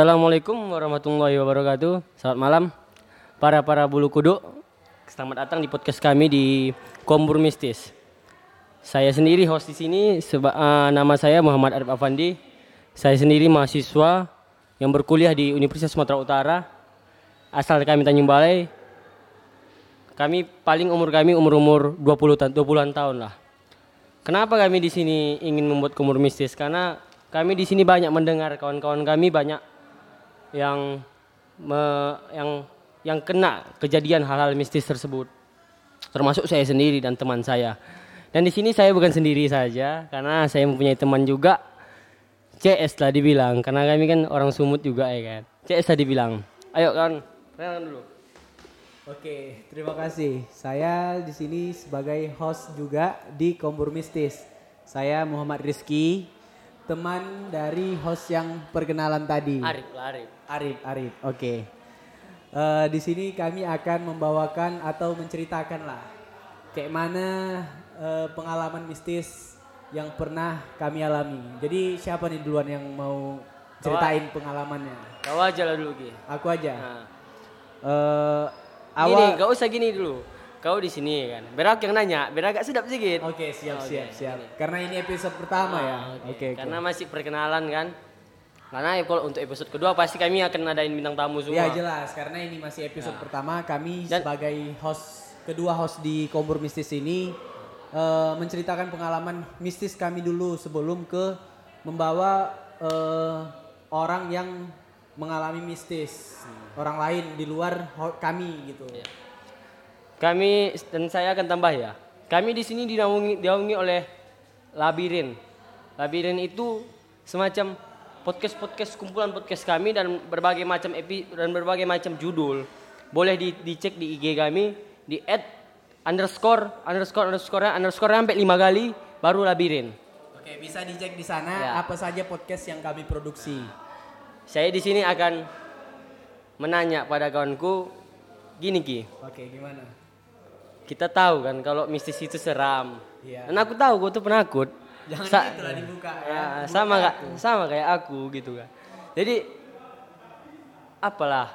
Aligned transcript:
Assalamualaikum 0.00 0.56
warahmatullahi 0.72 1.36
wabarakatuh. 1.36 2.00
Selamat 2.16 2.38
malam 2.40 2.64
para 3.36 3.60
para 3.60 3.84
bulu 3.84 4.08
kuduk. 4.08 4.40
Selamat 5.04 5.44
datang 5.44 5.60
di 5.60 5.68
podcast 5.68 6.00
kami 6.00 6.24
di 6.24 6.44
Kombur 7.04 7.36
Mistis. 7.36 7.92
Saya 8.80 9.12
sendiri 9.12 9.44
host 9.44 9.68
di 9.68 9.76
sini. 9.76 10.24
Seba, 10.24 10.56
uh, 10.56 10.88
nama 10.88 11.20
saya 11.20 11.44
Muhammad 11.44 11.76
Arif 11.76 11.92
Afandi. 11.92 12.32
Saya 12.96 13.12
sendiri 13.12 13.44
mahasiswa 13.52 14.24
yang 14.80 14.88
berkuliah 14.88 15.36
di 15.36 15.52
Universitas 15.52 15.92
Sumatera 15.92 16.16
Utara. 16.16 16.56
Asal 17.52 17.84
kami 17.84 18.00
Tanjung 18.00 18.24
Balai. 18.24 18.72
Kami 20.16 20.48
paling 20.64 20.88
umur 20.88 21.12
kami 21.12 21.36
umur-umur 21.36 21.92
20 22.00 22.40
ta 22.40 22.48
20-an 22.48 22.96
tahun 22.96 23.16
lah. 23.28 23.36
Kenapa 24.24 24.56
kami 24.56 24.80
di 24.80 24.88
sini 24.88 25.36
ingin 25.44 25.68
membuat 25.68 25.92
Kombur 25.92 26.16
Mistis? 26.16 26.56
Karena 26.56 26.96
kami 27.28 27.52
di 27.52 27.68
sini 27.68 27.84
banyak 27.84 28.08
mendengar 28.08 28.56
kawan-kawan 28.56 29.04
kami 29.04 29.28
banyak 29.28 29.60
yang 30.52 31.02
me, 31.60 31.82
yang 32.34 32.50
yang 33.00 33.18
kena 33.24 33.64
kejadian 33.80 34.24
hal-hal 34.24 34.52
mistis 34.56 34.84
tersebut. 34.84 35.28
Termasuk 36.10 36.48
saya 36.48 36.64
sendiri 36.64 37.00
dan 37.00 37.16
teman 37.16 37.40
saya. 37.44 37.76
Dan 38.30 38.46
di 38.46 38.52
sini 38.54 38.70
saya 38.70 38.94
bukan 38.94 39.10
sendiri 39.10 39.46
saja 39.50 40.06
karena 40.06 40.46
saya 40.46 40.64
mempunyai 40.68 40.94
teman 40.94 41.26
juga 41.26 41.58
CS 42.60 43.00
lah 43.00 43.10
dibilang 43.10 43.64
karena 43.64 43.88
kami 43.88 44.04
kan 44.06 44.20
orang 44.28 44.52
sumut 44.54 44.84
juga 44.84 45.10
ya 45.10 45.20
kan. 45.24 45.42
CS 45.66 45.86
lah 45.90 45.98
dibilang. 45.98 46.32
Ayo 46.70 46.94
kan, 46.94 47.24
kenalan 47.58 47.82
dulu. 47.90 48.02
Oke, 49.10 49.66
terima 49.72 49.96
kasih. 49.98 50.46
Saya 50.54 51.18
di 51.18 51.34
sini 51.34 51.74
sebagai 51.74 52.30
host 52.38 52.70
juga 52.78 53.18
di 53.34 53.58
Kombur 53.58 53.90
Mistis. 53.90 54.38
Saya 54.86 55.26
Muhammad 55.26 55.66
Rizky, 55.66 56.30
teman 56.90 57.22
dari 57.54 57.94
host 58.02 58.34
yang 58.34 58.66
perkenalan 58.74 59.22
tadi. 59.22 59.62
Arif 59.62 59.86
Arif. 59.94 60.28
Arif, 60.50 60.78
Arif. 60.82 61.12
Oke. 61.22 61.62
Eh, 62.50 62.86
di 62.90 62.98
sini 62.98 63.30
kami 63.30 63.62
akan 63.62 64.10
membawakan 64.10 64.82
atau 64.82 65.14
menceritakan 65.14 65.86
lah 65.86 66.02
kayak 66.74 66.90
mana 66.90 67.26
eh, 67.94 68.26
pengalaman 68.34 68.90
mistis 68.90 69.54
yang 69.94 70.10
pernah 70.18 70.58
kami 70.82 71.06
alami. 71.06 71.38
Jadi 71.62 71.94
siapa 71.94 72.26
nih 72.26 72.42
duluan 72.42 72.66
yang 72.66 72.82
mau 72.82 73.38
ceritain 73.78 74.26
pengalamannya? 74.34 75.22
Kau 75.22 75.38
aja 75.38 75.62
lah 75.62 75.78
dulu 75.78 75.94
Ki. 75.94 76.10
Aku 76.26 76.50
aja. 76.50 76.74
Nah, 76.74 77.02
Gini, 78.90 79.14
awal. 79.14 79.38
gak 79.38 79.50
usah 79.54 79.70
gini 79.70 79.94
dulu. 79.94 80.26
Kau 80.60 80.76
di 80.76 80.86
sini 80.86 81.24
kan. 81.26 81.44
Biar 81.50 81.68
aku 81.72 81.88
yang 81.88 81.96
nanya, 81.96 82.28
biar 82.28 82.52
agak 82.52 82.62
sedap 82.62 82.84
sedikit. 82.84 83.24
Oke 83.24 83.48
siap 83.50 83.80
Oke, 83.80 83.88
siap 83.88 84.08
siap. 84.12 84.36
gini. 84.36 84.56
Karena 84.56 84.78
ini 84.78 84.94
episode 84.98 85.32
pertama 85.34 85.80
ya. 85.80 85.96
Ah, 85.96 86.04
Oke 86.22 86.52
oke. 86.52 86.60
Karena 86.60 86.76
masih 86.78 87.08
perkenalan 87.08 87.64
kan. 87.66 87.86
Karena 88.68 89.00
kalau 89.02 89.26
untuk 89.26 89.40
episode 89.40 89.66
kedua 89.66 89.96
pasti 89.96 90.14
kami 90.14 90.40
akan 90.40 90.60
ngadain 90.62 90.92
bintang 90.92 91.16
tamu 91.16 91.40
semua. 91.40 91.58
Ya 91.58 91.72
jelas 91.72 92.12
karena 92.12 92.38
ini 92.38 92.60
masih 92.60 92.86
episode 92.86 93.16
Ya. 93.16 93.20
pertama 93.20 93.64
kami 93.64 94.04
Dan- 94.04 94.20
sebagai 94.20 94.54
host 94.78 95.04
kedua 95.42 95.72
host 95.72 95.98
di 96.00 96.28
Kombur 96.28 96.60
Mistis 96.60 96.92
ini 96.92 97.32
eh, 97.90 98.32
menceritakan 98.36 98.86
pengalaman 98.86 99.42
mistis 99.58 99.96
kami 99.96 100.20
dulu 100.20 100.54
sebelum 100.54 101.02
ke 101.02 101.34
membawa 101.82 102.52
eh, 102.78 103.38
orang 103.90 104.28
yang 104.28 104.48
mengalami 105.16 105.64
mistis 105.64 106.44
orang 106.76 106.94
lain 106.96 107.24
di 107.34 107.44
luar 107.44 107.90
kami 108.20 108.70
gitu. 108.70 108.86
Ya. 108.92 109.02
Kami 110.20 110.76
dan 110.92 111.08
saya 111.08 111.32
akan 111.32 111.48
tambah 111.48 111.72
ya. 111.72 111.96
Kami 112.28 112.52
di 112.52 112.60
sini 112.60 112.84
dinaungi, 112.84 113.40
dinaungi 113.40 113.74
oleh 113.74 114.04
Labirin. 114.76 115.32
Labirin 115.96 116.36
itu 116.38 116.84
semacam 117.24 117.74
podcast-podcast 118.22 119.00
kumpulan 119.00 119.32
podcast 119.32 119.64
kami 119.64 119.96
dan 119.96 120.20
berbagai 120.28 120.68
macam 120.68 120.92
epi 120.92 121.24
dan 121.32 121.50
berbagai 121.50 121.88
macam 121.88 122.20
judul. 122.20 122.68
Boleh 123.10 123.34
di, 123.40 123.56
dicek 123.64 123.96
di 123.96 124.14
IG 124.14 124.36
kami 124.36 124.76
di 125.08 125.18
at 125.24 125.42
underscore 126.04 126.68
underscore 126.84 127.32
underscore 127.32 127.66
underscore 127.66 128.12
sampai 128.12 128.36
lima 128.36 128.54
kali 128.60 128.92
baru 129.18 129.42
Labirin. 129.42 129.90
Oke 130.36 130.60
bisa 130.60 130.84
dicek 130.84 131.16
di 131.16 131.24
sana 131.24 131.52
Ya. 131.52 131.70
apa 131.80 131.96
saja 131.96 132.22
podcast 132.28 132.68
yang 132.68 132.84
kami 132.84 133.08
produksi. 133.08 133.56
Saya 134.44 134.68
di 134.68 134.78
sini 134.84 135.00
akan 135.00 135.48
menanya 136.60 137.08
pada 137.08 137.32
kawanku 137.32 137.88
gini 138.60 138.84
Ki. 138.84 139.00
Oke 139.24 139.48
gimana? 139.48 139.99
Kita 140.90 141.06
tahu 141.06 141.46
kan 141.46 141.56
kalau 141.62 141.86
mistis 141.86 142.18
itu 142.18 142.34
seram. 142.34 142.98
Iya. 143.22 143.46
Dan 143.46 143.54
aku 143.62 143.78
tahu 143.78 143.94
gue 144.02 144.10
tuh 144.18 144.22
penakut. 144.26 144.68
Jangan 145.06 145.26
Sa- 145.30 145.46
gitu 145.46 145.62
dibuka 145.78 146.10
ya. 146.10 146.26
Ya, 146.26 146.42
Dibuka 146.66 146.66
sama 146.66 146.94
tuh. 146.98 147.38
sama 147.38 147.64
kayak 147.70 147.88
aku 148.02 148.18
gitu 148.34 148.58
kan. 148.58 148.66
Jadi 149.14 149.46
apalah 150.98 151.54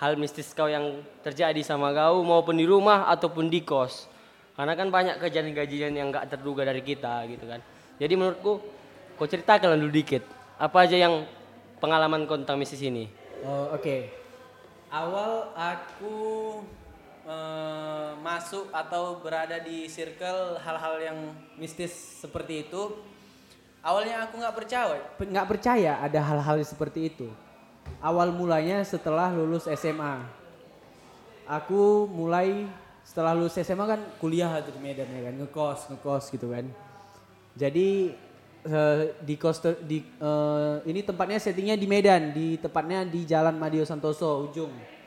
hal 0.00 0.16
mistis 0.16 0.50
kau 0.56 0.64
yang 0.66 1.04
terjadi 1.20 1.60
sama 1.60 1.92
kau 1.92 2.24
maupun 2.24 2.56
di 2.56 2.64
rumah 2.64 3.04
ataupun 3.12 3.52
di 3.52 3.60
kos. 3.60 4.08
Karena 4.56 4.72
kan 4.72 4.88
banyak 4.88 5.20
kejadian-kejadian 5.20 5.92
yang 5.92 6.08
gak 6.08 6.32
terduga 6.32 6.64
dari 6.64 6.80
kita 6.80 7.24
gitu 7.28 7.44
kan. 7.44 7.60
Jadi 8.00 8.12
menurutku 8.16 8.64
kau 9.16 9.28
ceritakan 9.28 9.76
dulu 9.76 9.92
dikit. 9.92 10.24
Apa 10.56 10.88
aja 10.88 10.96
yang 10.96 11.24
pengalaman 11.84 12.24
kau 12.24 12.36
tentang 12.36 12.56
mistis 12.56 12.80
ini? 12.80 13.08
Oh, 13.44 13.76
Oke. 13.76 14.08
Awal 14.90 15.54
aku 15.54 16.16
eh, 17.30 18.10
masuk 18.18 18.68
atau 18.74 19.22
berada 19.22 19.56
di 19.62 19.86
circle 19.86 20.58
hal-hal 20.58 20.94
yang 20.98 21.18
mistis 21.54 21.94
seperti 22.18 22.66
itu. 22.66 22.98
Awalnya 23.80 24.28
aku 24.28 24.34
nggak 24.36 24.56
percaya, 24.56 25.00
nggak 25.16 25.48
percaya 25.48 25.92
ada 26.04 26.20
hal-hal 26.20 26.60
seperti 26.60 27.08
itu. 27.08 27.32
Awal 28.04 28.28
mulanya 28.28 28.84
setelah 28.84 29.32
lulus 29.32 29.64
SMA. 29.72 30.20
Aku 31.48 32.04
mulai 32.06 32.68
setelah 33.00 33.32
lulus 33.32 33.56
SMA 33.56 33.84
kan 33.88 34.00
kuliah 34.20 34.60
di 34.60 34.70
Medan 34.78 35.08
ya 35.08 35.32
kan, 35.32 35.34
ngekos, 35.40 35.80
ngekos 35.96 36.24
gitu 36.28 36.52
kan. 36.52 36.68
Jadi 37.56 38.12
eh, 38.68 39.02
di 39.24 39.34
kos 39.40 39.64
di 39.80 40.04
eh, 40.04 40.76
ini 40.84 41.00
tempatnya 41.00 41.40
settingnya 41.40 41.76
di 41.80 41.88
Medan, 41.88 42.36
di 42.36 42.60
tepatnya 42.60 43.08
di 43.08 43.24
Jalan 43.24 43.56
Madio 43.56 43.88
Santoso 43.88 44.44
ujung. 44.44 44.99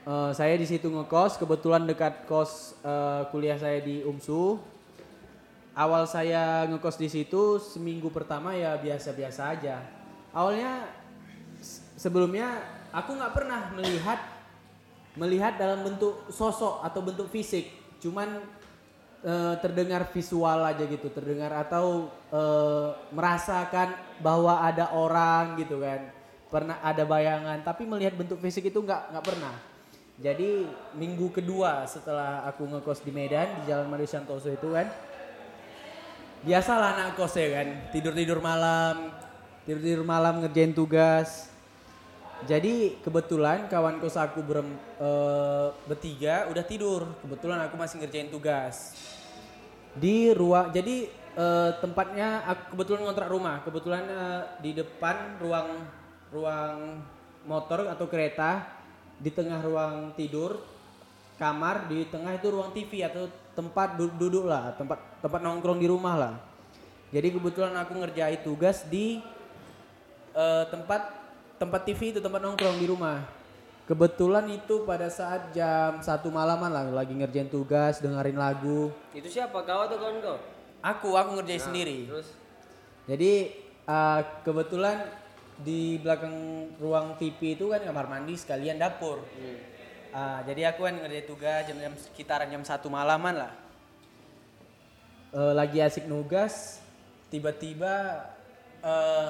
Eh, 0.00 0.32
saya 0.32 0.56
di 0.56 0.64
situ 0.64 0.88
ngekos, 0.88 1.36
kebetulan 1.36 1.84
dekat 1.84 2.24
kos 2.24 2.72
eh, 2.80 3.28
kuliah 3.28 3.60
saya 3.60 3.84
di 3.84 4.00
UMSU. 4.00 4.56
Awal 5.76 6.08
saya 6.08 6.64
ngekos 6.72 6.96
di 6.96 7.08
situ 7.12 7.60
seminggu 7.60 8.08
pertama 8.08 8.56
ya 8.56 8.80
biasa-biasa 8.80 9.52
aja. 9.52 9.84
Awalnya 10.32 10.88
sebelumnya 12.00 12.64
aku 12.96 13.12
nggak 13.12 13.34
pernah 13.36 13.60
melihat 13.76 14.20
melihat 15.20 15.60
dalam 15.60 15.84
bentuk 15.84 16.32
sosok 16.32 16.80
atau 16.80 17.04
bentuk 17.04 17.28
fisik, 17.28 17.68
cuman 18.00 18.40
eh, 19.20 19.54
terdengar 19.60 20.08
visual 20.16 20.64
aja 20.64 20.80
gitu, 20.80 21.12
terdengar 21.12 21.52
atau 21.60 22.08
eh, 22.32 22.88
merasakan 23.12 24.00
bahwa 24.24 24.64
ada 24.64 24.96
orang 24.96 25.60
gitu 25.60 25.76
kan, 25.84 26.08
pernah 26.48 26.80
ada 26.80 27.04
bayangan, 27.04 27.60
tapi 27.60 27.84
melihat 27.84 28.16
bentuk 28.16 28.40
fisik 28.40 28.72
itu 28.72 28.80
nggak 28.80 29.12
nggak 29.12 29.26
pernah. 29.28 29.69
Jadi 30.20 30.68
minggu 31.00 31.32
kedua 31.32 31.88
setelah 31.88 32.44
aku 32.44 32.68
ngekos 32.68 33.00
di 33.00 33.08
Medan 33.08 33.64
di 33.64 33.72
Jalan 33.72 33.88
Mario 33.88 34.04
Santoso 34.04 34.52
itu 34.52 34.68
kan, 34.68 34.84
biasalah 36.44 36.92
anak 36.92 37.16
kos 37.16 37.40
ya 37.40 37.48
kan, 37.56 37.88
tidur 37.88 38.12
tidur 38.12 38.36
malam, 38.44 39.16
tidur 39.64 39.80
tidur 39.80 40.04
malam 40.04 40.44
ngerjain 40.44 40.76
tugas. 40.76 41.48
Jadi 42.44 43.00
kebetulan 43.00 43.64
kawan 43.72 43.96
kos 43.96 44.20
aku 44.20 44.44
berem, 44.44 44.76
eh, 45.00 45.68
bertiga 45.88 46.52
udah 46.52 46.64
tidur. 46.68 47.08
Kebetulan 47.24 47.64
aku 47.64 47.80
masih 47.80 48.04
ngerjain 48.04 48.28
tugas. 48.28 48.92
Di 49.96 50.36
ruang 50.36 50.68
jadi 50.68 51.08
eh, 51.16 51.70
tempatnya 51.80 52.44
aku 52.44 52.76
kebetulan 52.76 53.08
ngontrak 53.08 53.28
rumah. 53.32 53.64
Kebetulan 53.64 54.04
eh, 54.04 54.42
di 54.60 54.76
depan 54.76 55.40
ruang 55.40 55.80
ruang 56.28 57.00
motor 57.48 57.88
atau 57.88 58.04
kereta 58.04 58.79
di 59.20 59.30
tengah 59.30 59.60
ruang 59.60 60.16
tidur 60.16 60.56
kamar 61.40 61.88
di 61.88 62.04
tengah 62.08 62.36
itu 62.36 62.52
ruang 62.52 62.68
TV 62.72 63.00
atau 63.04 63.24
tempat 63.56 63.96
du- 63.96 64.12
duduk 64.20 64.44
lah, 64.44 64.76
tempat 64.76 65.00
tempat 65.24 65.40
nongkrong 65.40 65.80
di 65.80 65.88
rumah 65.88 66.16
lah. 66.16 66.34
Jadi 67.08 67.32
kebetulan 67.32 67.72
aku 67.80 67.96
ngerjain 67.96 68.40
tugas 68.44 68.84
di 68.88 69.24
eh, 70.36 70.64
tempat 70.68 71.16
tempat 71.56 71.80
TV 71.88 72.16
itu 72.16 72.20
tempat 72.20 72.44
nongkrong 72.44 72.76
di 72.76 72.86
rumah. 72.88 73.24
Kebetulan 73.88 74.46
itu 74.52 74.86
pada 74.86 75.10
saat 75.10 75.50
jam 75.50 75.98
satu 75.98 76.30
malaman 76.30 76.70
lah 76.70 76.84
lagi 76.92 77.16
ngerjain 77.16 77.50
tugas, 77.50 77.98
dengerin 77.98 78.38
lagu. 78.38 78.92
Itu 79.10 79.26
siapa 79.26 79.64
kau 79.64 79.80
atau 79.88 79.96
kawan 79.96 80.20
kau? 80.20 80.38
Aku 80.80 81.16
aku 81.16 81.40
ngerjain 81.40 81.60
sendiri. 81.60 82.04
Terus 82.04 82.36
Jadi 83.08 83.32
eh, 83.88 84.20
kebetulan 84.44 85.19
di 85.60 86.00
belakang 86.00 86.68
ruang 86.80 87.16
TV 87.20 87.56
itu 87.56 87.68
kan 87.70 87.84
kamar 87.84 88.06
mandi 88.08 88.34
sekalian 88.36 88.80
dapur. 88.80 89.22
Ah, 90.10 90.42
jadi 90.42 90.74
aku 90.74 90.90
kan 90.90 90.98
ngerjain 90.98 91.26
tugas 91.28 91.62
jam, 91.70 91.78
jam 91.78 91.94
sekitaran 91.94 92.50
jam 92.50 92.62
satu 92.66 92.90
malaman 92.90 93.46
lah. 93.46 93.52
Eh, 95.30 95.54
lagi 95.54 95.78
asik 95.78 96.10
nugas, 96.10 96.82
tiba-tiba 97.30 98.26
eh, 98.82 99.28